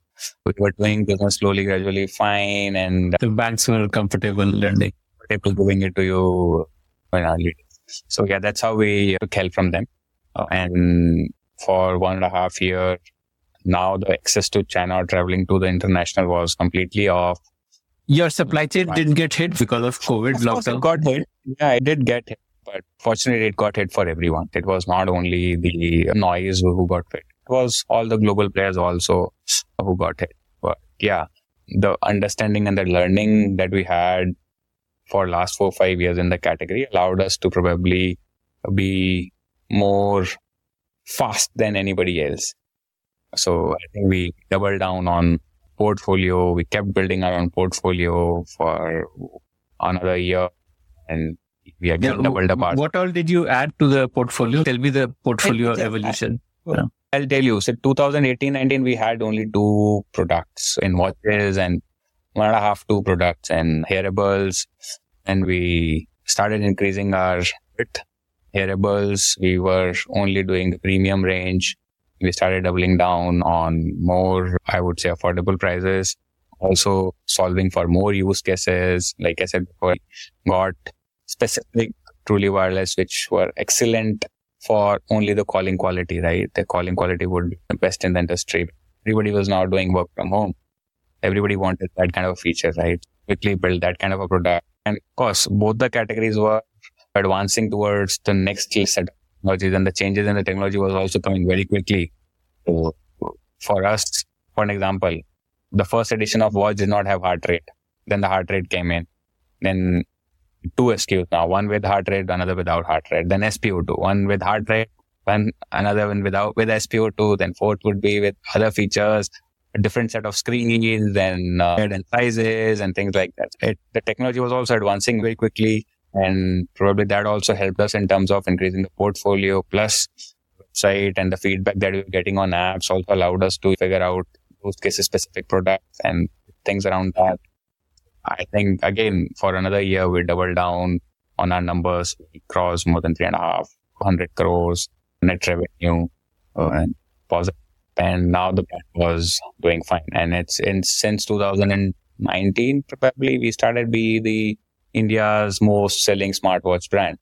[0.45, 4.93] We were doing business slowly, gradually, fine, and the banks were comfortable lending,
[5.29, 6.67] comfortable giving it to you
[7.13, 7.57] in early
[7.87, 9.87] So yeah, that's how we took help from them.
[10.35, 11.31] Uh, and
[11.65, 12.99] for one and a half year,
[13.69, 17.39] now the access to China or traveling to the international was completely off.
[18.07, 20.77] Your supply chain didn't get hit because of COVID of lockdown.
[20.77, 21.29] It got hit.
[21.61, 24.49] Yeah, it did get hit, but fortunately, it got hit for everyone.
[24.55, 28.79] It was not only the noise who got hit; it was all the global players
[28.79, 29.35] also
[29.79, 30.33] who got hit.
[30.63, 31.27] But yeah,
[31.69, 34.29] the understanding and the learning that we had
[35.11, 38.19] for last four five years in the category allowed us to probably
[38.75, 39.33] be
[39.71, 40.25] more
[41.07, 42.55] fast than anybody else.
[43.37, 45.41] So I think we doubled down on
[45.77, 46.53] portfolio.
[46.53, 49.07] We kept building our own portfolio for
[49.81, 50.49] another year
[51.09, 51.37] and
[51.81, 52.77] we again yeah, doubled apart.
[52.77, 54.65] What all did you add to the portfolio?
[54.65, 56.41] Tell me the portfolio evolution.
[56.67, 56.83] Uh, yeah.
[57.13, 57.61] I'll tell you.
[57.61, 61.83] So 2018-19, we had only two products in watches and
[62.35, 64.67] one and a half, two products and hearables.
[65.25, 67.43] And we started increasing our
[67.77, 68.01] bit
[68.55, 69.39] hearables.
[69.41, 71.77] We were only doing the premium range.
[72.21, 76.17] We started doubling down on more, I would say, affordable prices.
[76.61, 79.15] Also solving for more use cases.
[79.21, 79.95] Like I said before,
[80.49, 80.75] got
[81.27, 81.93] specific
[82.27, 84.25] truly wireless, which were excellent
[84.67, 86.51] for only the calling quality, right?
[86.55, 88.69] The calling quality would be the best in the industry.
[89.07, 90.55] Everybody was now doing work from home.
[91.23, 93.01] Everybody wanted that kind of a feature, right?
[93.27, 94.67] Quickly build that kind of a product.
[94.85, 96.63] And of course, both the categories were
[97.15, 99.09] advancing towards the next set of
[99.39, 102.13] technologies and the changes in the technology was also coming very quickly.
[102.67, 102.95] So
[103.61, 104.25] for us,
[104.55, 105.17] for an example,
[105.73, 107.69] the first edition of watch did not have heart rate.
[108.07, 109.07] Then the heart rate came in.
[109.61, 110.05] Then
[110.77, 113.29] two SKUs now, one with heart rate, another without heart rate.
[113.29, 114.89] Then SPO2, one with heart rate,
[115.25, 117.39] one another one without with SPO2.
[117.39, 119.29] Then fourth would be with other features,
[119.75, 123.51] a different set of screens and uh, and sizes and things like that.
[123.61, 125.87] It, the technology was also advancing very quickly.
[126.15, 130.09] And probably that also helped us in terms of increasing the portfolio plus
[130.61, 134.03] website and the feedback that we were getting on apps also allowed us to figure
[134.03, 134.27] out
[134.63, 136.29] those cases specific products and
[136.65, 137.39] things around that.
[138.25, 141.01] I think again, for another year, we doubled down
[141.39, 142.17] on our numbers.
[142.33, 143.71] We crossed more than three and a half
[144.03, 144.89] hundred crores
[145.23, 146.07] net revenue
[146.57, 146.95] uh, and
[147.29, 147.59] positive.
[147.97, 150.07] And now the brand was doing fine.
[150.13, 154.59] And it's in since 2019, probably we started be the
[154.93, 157.19] India's most selling smartwatch brand.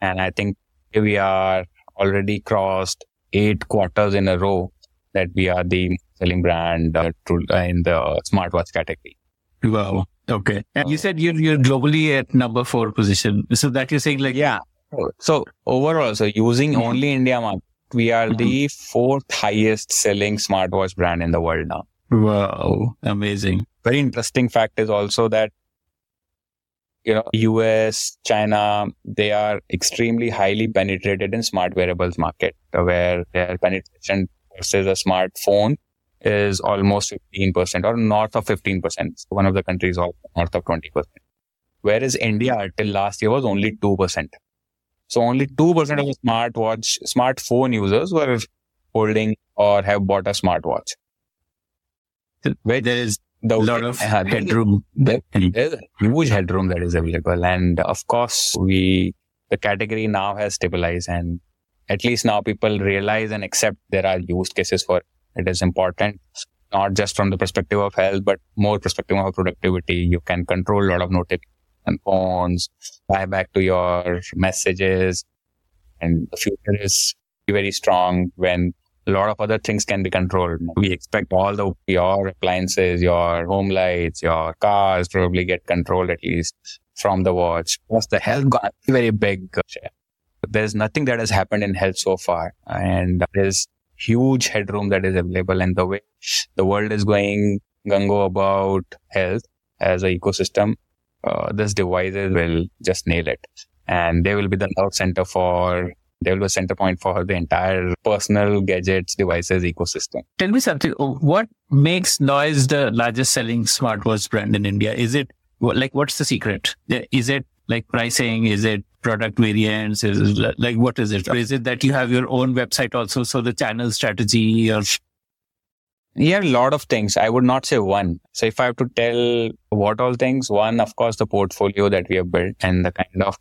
[0.00, 0.56] And I think
[0.94, 1.64] we are
[1.96, 4.72] already crossed eight quarters in a row
[5.12, 9.16] that we are the selling brand uh, in the smartwatch category.
[9.62, 10.06] Wow.
[10.28, 10.62] Okay.
[10.74, 13.44] And you said you're, you're globally at number four position.
[13.52, 14.58] So that you're saying like, yeah.
[15.18, 16.82] So overall, so using mm-hmm.
[16.82, 18.36] only India market, we are mm-hmm.
[18.36, 21.86] the fourth highest selling smartwatch brand in the world now.
[22.10, 22.96] Wow.
[23.02, 23.66] Amazing.
[23.82, 25.52] Very interesting fact is also that
[27.04, 33.58] you know, US, China, they are extremely highly penetrated in smart wearables market where their
[33.58, 35.76] penetration versus a smartphone
[36.22, 39.26] is almost 15% or north of 15%.
[39.28, 40.80] One of the countries all north of 20%.
[41.82, 44.28] Whereas India till last year was only 2%.
[45.08, 48.38] So only 2% of the smartwatch, smartphone users were
[48.94, 50.92] holding or have bought a smartwatch.
[52.62, 54.84] Where there is The a lot of uh, headroom.
[54.94, 57.44] there- there's a huge headroom that is available.
[57.44, 59.14] And of course, we,
[59.50, 61.40] the category now has stabilized and
[61.90, 65.06] at least now people realize and accept there are use cases for it.
[65.36, 66.20] It is important,
[66.72, 69.96] not just from the perspective of health, but more perspective of productivity.
[69.96, 71.50] You can control a lot of notifications
[71.86, 72.70] and phones,
[73.08, 75.24] buy back to your messages.
[76.00, 77.14] And the future is
[77.48, 78.72] very strong when
[79.06, 80.60] a lot of other things can be controlled.
[80.76, 86.22] We expect all the your appliances, your home lights, your cars probably get controlled at
[86.22, 86.54] least
[86.94, 87.78] from the watch.
[87.88, 89.90] Plus, the health got a very big share.
[90.48, 95.16] There's nothing that has happened in health so far, and there's huge headroom that is
[95.16, 95.62] available.
[95.62, 96.00] And the way
[96.56, 99.42] the world is going gungo about health
[99.80, 100.74] as an ecosystem,
[101.24, 103.46] uh, this devices will just nail it,
[103.86, 105.92] and they will be the love center for
[106.24, 110.22] they will be a center point for the entire personal gadgets devices ecosystem.
[110.38, 110.92] Tell me something.
[110.92, 114.92] What makes Noise the largest selling smartwatch brand in India?
[114.92, 116.74] Is it like what's the secret?
[116.88, 118.46] Is it like pricing?
[118.46, 120.04] Is it product variants?
[120.04, 121.28] Is like what is it?
[121.28, 123.22] Or is it that you have your own website also?
[123.22, 124.82] So the channel strategy or
[126.16, 127.16] Yeah, a lot of things.
[127.16, 128.20] I would not say one.
[128.32, 132.06] So if I have to tell what all things, one, of course, the portfolio that
[132.08, 133.36] we have built and the kind of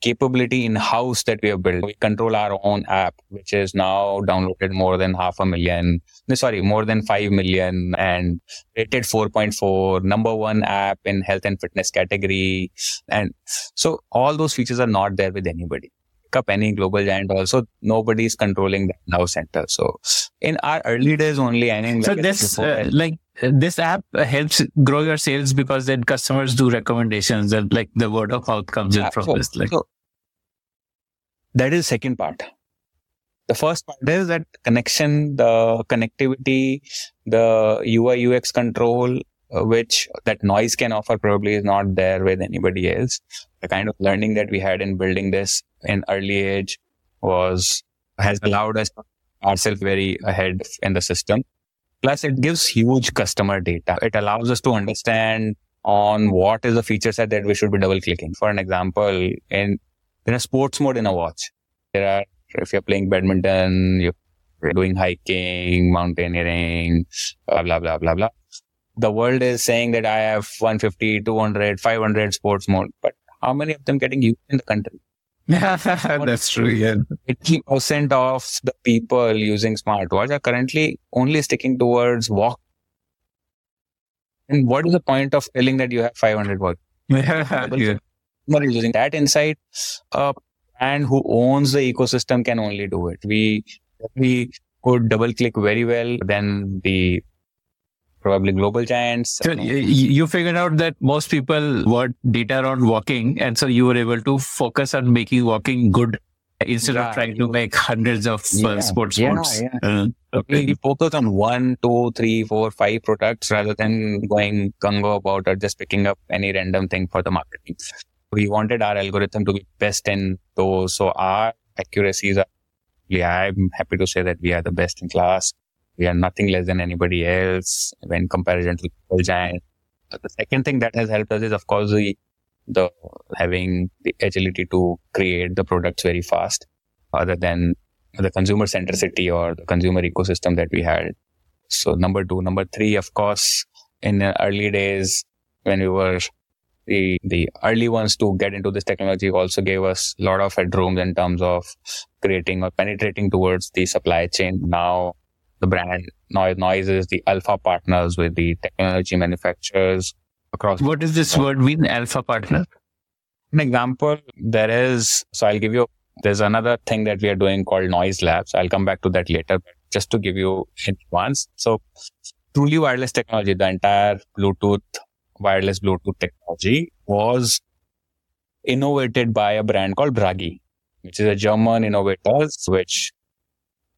[0.00, 1.84] capability in house that we have built.
[1.84, 6.00] We control our own app, which is now downloaded more than half a million.
[6.26, 8.40] No, sorry, more than 5 million and
[8.74, 12.72] rated 4.4, number one app in health and fitness category.
[13.08, 13.34] And
[13.74, 15.92] so all those features are not there with anybody.
[16.36, 19.64] Up any global giant also, nobody is controlling that now center.
[19.68, 20.00] So
[20.40, 24.62] in our early days only, I think so like this uh, like this app helps
[24.82, 28.96] grow your sales because then customers do recommendations and like the word of mouth comes
[28.96, 29.54] in from so- this.
[29.56, 29.86] Like so
[31.54, 32.42] that is second part.
[33.46, 36.80] The first part is that connection, the connectivity,
[37.26, 39.20] the UI UX control,
[39.54, 43.20] Uh, which that noise can offer probably is not there with anybody else.
[43.60, 46.78] The kind of learning that we had in building this in early age
[47.22, 47.82] was
[48.18, 48.90] has allowed us
[49.44, 51.42] ourselves very ahead in the system.
[52.02, 53.96] Plus, it gives huge customer data.
[54.02, 57.78] It allows us to understand on what is the feature set that we should be
[57.78, 58.34] double clicking.
[58.34, 59.78] For an example, in
[60.26, 61.52] in a sports mode in a watch,
[61.92, 62.24] there are
[62.56, 67.06] if you're playing badminton, you're doing hiking, mountaineering,
[67.46, 68.28] blah blah blah blah blah.
[68.96, 73.74] The world is saying that I have 150, 200, 500 sports mode, but how many
[73.74, 75.00] of them getting used in the country?
[75.46, 76.68] that's true.
[76.68, 76.94] Yeah.
[77.28, 82.60] 80% of the people using smartwatch are currently only sticking towards walk.
[84.48, 86.78] And what is the point of telling that you have 500 watch?
[87.08, 87.98] yeah.
[88.46, 89.58] Is using that insight.
[90.12, 93.18] Uh, A brand who owns the ecosystem can only do it.
[93.24, 93.64] We
[94.16, 94.50] we
[94.82, 96.18] could double click very well.
[96.24, 97.22] Then the
[98.24, 99.38] probably global giants.
[99.44, 103.96] So you figured out that most people want data around walking, and so you were
[103.96, 106.18] able to focus on making walking good
[106.60, 109.60] instead of trying to make hundreds of uh, sports Yeah, modes.
[109.60, 109.78] yeah.
[109.82, 110.66] Uh, we okay.
[110.66, 115.56] we focus on one, two, three, four, five products rather than going gungo about or
[115.56, 117.76] just picking up any random thing for the marketing.
[118.32, 120.94] We wanted our algorithm to be best in those.
[120.94, 122.46] So our accuracies are,
[123.08, 125.52] yeah, I'm happy to say that we are the best in class.
[125.96, 129.62] We are nothing less than anybody else when comparison to the giant.
[130.10, 132.16] The second thing that has helped us is, of course, the,
[132.66, 132.90] the
[133.36, 136.66] having the agility to create the products very fast
[137.12, 137.74] other than
[138.18, 141.12] the consumer centricity or the consumer ecosystem that we had.
[141.68, 143.64] So number two, number three, of course,
[144.02, 145.24] in the early days
[145.62, 146.20] when we were
[146.86, 150.54] the the early ones to get into this technology also gave us a lot of
[150.54, 151.64] headroom in terms of
[152.20, 154.60] creating or penetrating towards the supply chain.
[154.62, 155.14] Now
[155.64, 160.14] the brand Noise, Noise is the alpha partners with the technology manufacturers
[160.52, 162.64] across What does this word mean, alpha partner?
[163.52, 165.86] an example, there is, so I'll give you,
[166.22, 168.54] there's another thing that we are doing called Noise Labs.
[168.54, 171.46] I'll come back to that later, but just to give you in advance.
[171.56, 171.80] So
[172.54, 174.82] truly wireless technology, the entire Bluetooth,
[175.38, 177.60] wireless Bluetooth technology was
[178.64, 180.60] innovated by a brand called Bragi,
[181.02, 183.12] which is a German innovators, which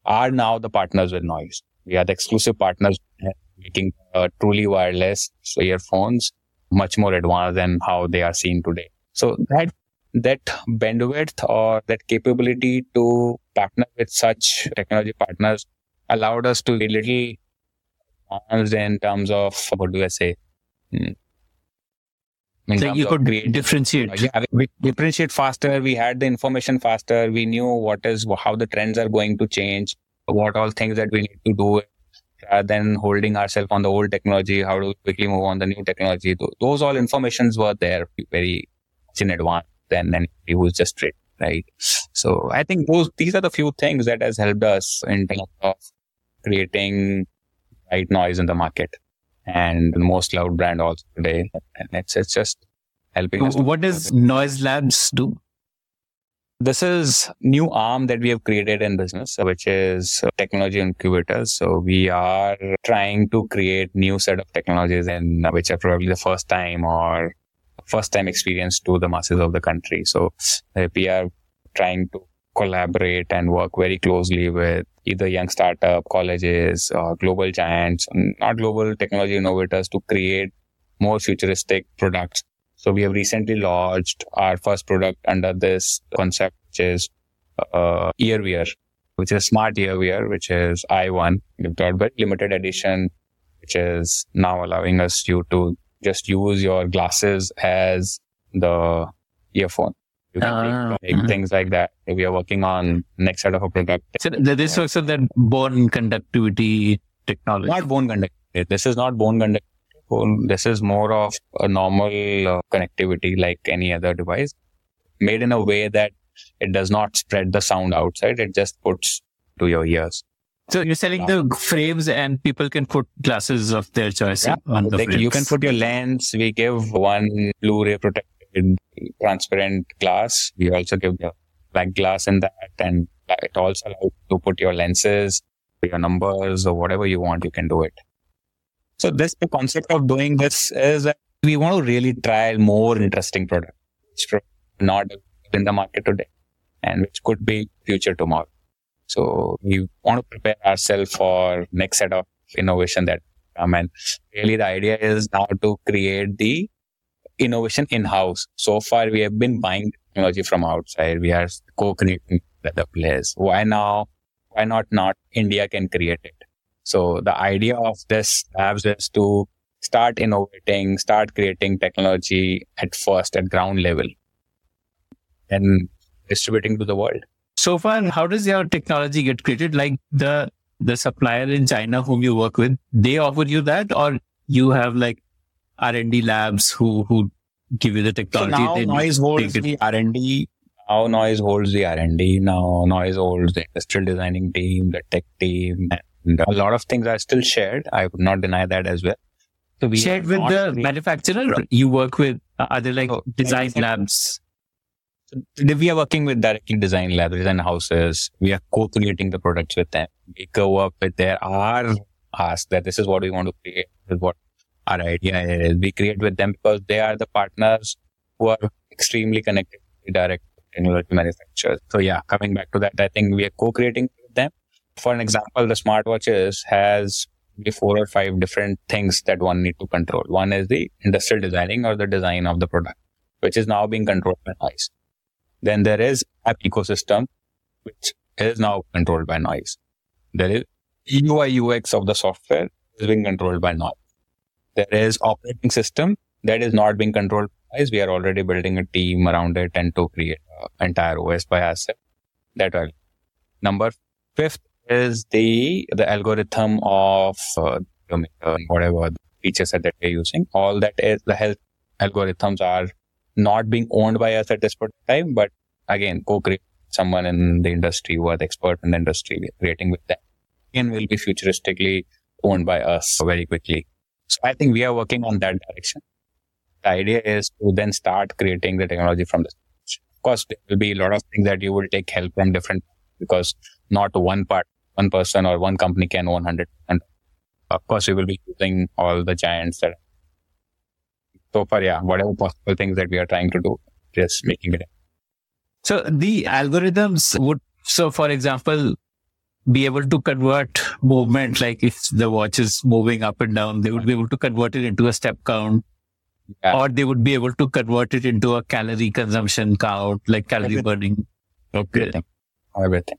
[0.07, 1.61] are now the partners with Noise.
[1.85, 2.97] We are the exclusive partners
[3.57, 6.31] making uh, truly wireless earphones
[6.71, 8.89] much more advanced than how they are seen today.
[9.13, 9.73] So that
[10.13, 15.65] that bandwidth or that capability to partner with such technology partners
[16.09, 17.33] allowed us to be little
[18.31, 20.35] advanced in terms of what do I say?
[22.75, 24.19] So you could differentiate.
[24.21, 25.81] yeah, we, we differentiate faster.
[25.81, 27.31] We had the information faster.
[27.31, 29.95] We knew what is how the trends are going to change,
[30.25, 31.81] what all things that we need to do, uh,
[32.51, 34.63] rather than holding ourselves on the old technology.
[34.63, 36.35] How to quickly move on the new technology.
[36.59, 38.67] Those all informations were there very
[39.07, 41.65] much in advance Then then anybody was just straight, right?
[42.11, 45.41] So I think those these are the few things that has helped us in terms
[45.61, 45.75] of
[46.43, 47.27] creating
[47.91, 48.93] right noise in the market
[49.47, 51.49] and the most loud brand also today.
[51.75, 52.65] And it's it's just
[53.11, 53.55] helping us.
[53.55, 55.35] What does Noise Labs do?
[56.59, 61.53] This is new arm that we have created in business, which is technology incubators.
[61.53, 66.15] So we are trying to create new set of technologies and which are probably the
[66.15, 67.33] first time or
[67.85, 70.03] first time experience to the masses of the country.
[70.05, 70.33] So
[70.75, 71.29] uh, we are
[71.75, 72.25] trying to
[72.55, 78.95] collaborate and work very closely with either young startup colleges or global giants, not global
[78.95, 80.53] technology innovators to create
[80.99, 82.43] more futuristic products
[82.77, 87.09] so we have recently launched our first product under this concept, which is
[87.73, 88.67] uh, eyewear,
[89.15, 91.37] which is smart eyewear, which is i1.
[91.57, 93.09] We've got very limited edition,
[93.61, 98.19] which is now allowing us you to just use your glasses as
[98.53, 99.07] the
[99.55, 99.93] earphone.
[100.37, 101.27] You can take, like, mhm.
[101.27, 101.91] things like that.
[102.07, 104.05] We are working on next set of a product.
[104.21, 107.69] So th- this works on that bone conductivity technology.
[107.69, 108.67] Not bone conductivity.
[108.69, 110.47] This is not bone conductivity.
[110.47, 114.53] This is more of a normal uh, connectivity like any other device,
[115.19, 116.11] made in a way that
[116.59, 118.39] it does not spread the sound outside.
[118.39, 119.21] It just puts
[119.59, 120.23] to your ears.
[120.69, 124.89] So you're selling the frames and people can put glasses of their choice Yeah, on
[124.89, 126.35] the Like, you can put your lens.
[126.37, 127.97] We give one Blu-ray
[128.53, 128.77] protected
[129.21, 130.51] transparent glass.
[130.57, 131.31] We also give the
[131.73, 135.41] black glass in that, and it also allows you to put your lenses,
[135.83, 137.43] your numbers, or whatever you want.
[137.43, 137.93] You can do it.
[138.97, 142.97] So this the concept of doing this is that we want to really try more
[142.97, 143.77] interesting products,
[144.31, 144.41] which
[144.79, 145.07] not
[145.53, 146.27] in the market today,
[146.83, 148.47] and which could be future tomorrow.
[149.05, 152.25] So we want to prepare ourselves for next set of
[152.57, 153.21] innovation that
[153.55, 153.89] come and
[154.35, 156.69] really the idea is now to create the
[157.39, 158.47] innovation in-house.
[158.55, 161.21] So far we have been buying technology from outside.
[161.21, 163.33] We are co-creating other players.
[163.37, 164.07] Why now?
[164.49, 166.35] Why not not India can create it?
[166.83, 169.47] So the idea of this labs is to
[169.81, 174.07] start innovating, start creating technology at first at ground level
[175.49, 175.89] and
[176.27, 177.23] distributing to the world.
[177.55, 179.75] So far, how does your technology get created?
[179.75, 184.19] Like the the supplier in China whom you work with, they offer you that, or
[184.47, 185.21] you have like
[185.79, 187.31] R and D labs who who
[187.77, 188.51] give you the technology.
[188.51, 188.85] So technology.
[188.85, 190.49] now then Noise you holds the R&D.
[190.89, 192.39] Now Noise holds the R&D.
[192.39, 195.89] Now Noise holds the industrial designing team, the tech team,
[196.25, 197.87] and a lot of things are still shared.
[197.91, 199.15] I would not deny that as well.
[199.81, 201.45] So we shared have with the really- manufacturer.
[201.69, 204.39] You work with uh, other like Oh, design labs.
[205.57, 208.31] So we are working with directly design labs, design houses.
[208.39, 210.07] We are co-creating the products with them.
[210.37, 211.93] We go up with their our
[212.37, 213.87] ask that this is what we want to create.
[214.07, 214.37] This is what
[214.87, 215.77] our idea is.
[215.77, 217.95] We create with them because they are the partners
[218.39, 218.57] who are
[218.91, 219.79] extremely connected
[220.13, 221.79] direct technology manufacturers.
[221.91, 224.51] So yeah, coming back to that, I think we are co-creating with them.
[224.97, 227.27] For an example, the smartwatches has
[227.73, 230.23] four or five different things that one need to control.
[230.27, 232.97] One is the industrial designing or the design of the product,
[233.39, 234.89] which is now being controlled by noise.
[235.61, 237.25] Then there is app ecosystem,
[237.83, 239.77] which is now controlled by noise.
[240.33, 240.63] There is
[241.11, 242.69] UI UX of the software
[242.99, 243.91] is being controlled by noise.
[244.77, 247.91] There is operating system that is not being controlled by us.
[247.91, 250.37] We are already building a team around it and to create
[250.79, 251.99] an entire OS by ourselves.
[252.55, 252.89] That will.
[253.61, 253.91] Number
[254.35, 257.79] fifth is the the algorithm of uh,
[258.67, 259.09] whatever
[259.41, 260.45] feature set that we're using.
[260.53, 261.57] All that is the health
[261.99, 262.87] algorithms are
[263.35, 265.51] not being owned by us at this point in time, but
[265.87, 269.39] again, co-create someone in the industry who are the expert in the industry.
[269.59, 270.17] Creating with them.
[270.73, 272.05] Again, will be futuristically
[272.43, 273.87] owned by us very quickly.
[274.27, 276.01] So I think we are working on that direction.
[276.83, 280.01] The idea is to then start creating the technology from the scratch.
[280.15, 282.51] Of course, there will be a lot of things that you will take help from
[282.51, 282.83] different
[283.19, 283.55] because
[283.89, 286.65] not one part, one person or one company can own 100%.
[287.69, 289.95] Of course, we will be using all the giants that
[291.53, 293.77] so far, yeah, whatever possible things that we are trying to do,
[294.13, 294.83] just making it.
[295.83, 298.95] So the algorithms would, so for example,
[299.71, 303.91] be able to convert movement, like if the watch is moving up and down, they
[303.91, 305.83] would be able to convert it into a step count,
[306.63, 306.77] Yeah.
[306.79, 310.77] or they would be able to convert it into a calorie consumption count, like calorie
[310.77, 310.83] Everything.
[310.83, 311.27] burning.
[311.75, 312.01] Okay.
[312.01, 312.23] everything.
[312.83, 313.17] Everything.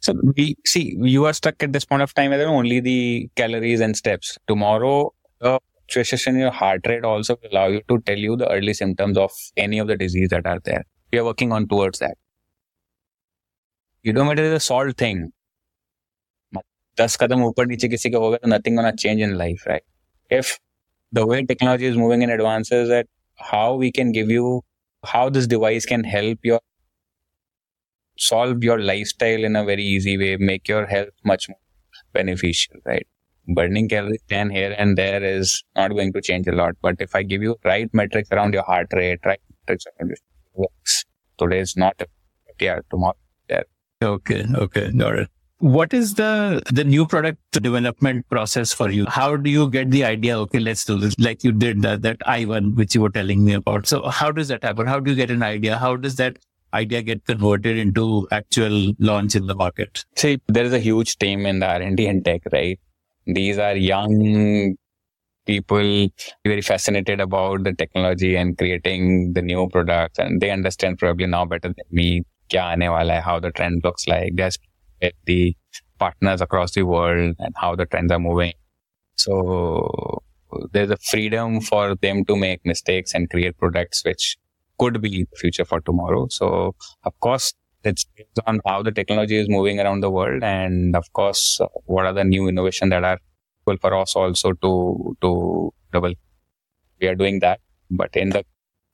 [0.00, 3.80] So we see you are stuck at this point of time as only the calories
[3.80, 4.36] and steps.
[4.48, 8.50] Tomorrow, the fluctuation in your heart rate also will allow you to tell you the
[8.50, 10.84] early symptoms of any of the disease that are there.
[11.12, 12.16] We are working on towards that.
[14.03, 15.31] Eudometer is a solved thing.
[16.99, 19.83] दस कदम ऊपर नीचे किसी का होगा तो nothing gonna change in life, right?
[20.29, 20.59] If
[21.11, 23.07] the way technology is moving in advances, that
[23.51, 24.63] how we can give you
[25.05, 26.59] how this device can help your
[28.17, 31.59] solve your lifestyle in a very easy way, make your health much more
[32.13, 33.07] beneficial, right?
[33.47, 36.75] Burning calories 10 here and there is not going to change a lot.
[36.81, 40.17] But if I give you right metrics around your heart rate, right metrics around your
[40.53, 41.05] works,
[41.39, 42.01] today is not,
[42.59, 43.22] yeah, tomorrow, yeah.
[44.04, 45.28] Okay, okay, got it.
[45.58, 49.06] What is the the new product development process for you?
[49.06, 50.38] How do you get the idea?
[50.40, 51.14] Okay, let's do this.
[51.18, 53.86] Like you did that that I one which you were telling me about.
[53.86, 54.86] So how does that happen?
[54.86, 55.78] How do you get an idea?
[55.78, 56.38] How does that
[56.74, 60.04] idea get converted into actual launch in the market?
[60.16, 62.78] See, there is a huge team in the R&D and tech, right?
[63.26, 64.76] These are young
[65.46, 66.08] people
[66.44, 71.44] very fascinated about the technology and creating the new products and they understand probably now
[71.44, 74.32] better than me aane wala hai, how the trend looks like.
[74.34, 74.58] There's
[75.26, 75.56] the
[75.98, 78.52] partners across the world and how the trends are moving.
[79.16, 80.22] So
[80.72, 84.36] there's a freedom for them to make mistakes and create products which
[84.78, 86.26] could be the future for tomorrow.
[86.30, 86.74] So,
[87.04, 87.52] of course,
[87.84, 88.06] it's
[88.46, 92.24] on how the technology is moving around the world, and of course, what are the
[92.24, 93.18] new innovation that are
[93.66, 96.14] cool for us also to to double.
[97.00, 98.44] We are doing that, but in the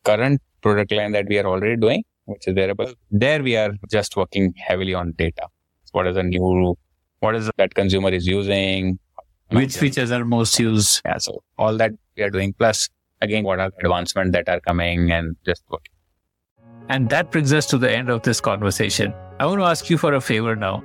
[0.04, 4.16] current product line that we are already doing, which is wearable, there we are just
[4.16, 5.46] working heavily on data.
[5.92, 6.76] What is the new,
[7.18, 8.98] what is that consumer is using,
[9.50, 11.02] which features are most used.
[11.04, 12.52] Yeah, so all that we are doing.
[12.52, 12.88] Plus,
[13.20, 15.92] again, what are the advancements that are coming and just working.
[16.88, 19.12] And that brings us to the end of this conversation.
[19.38, 20.84] I want to ask you for a favor now.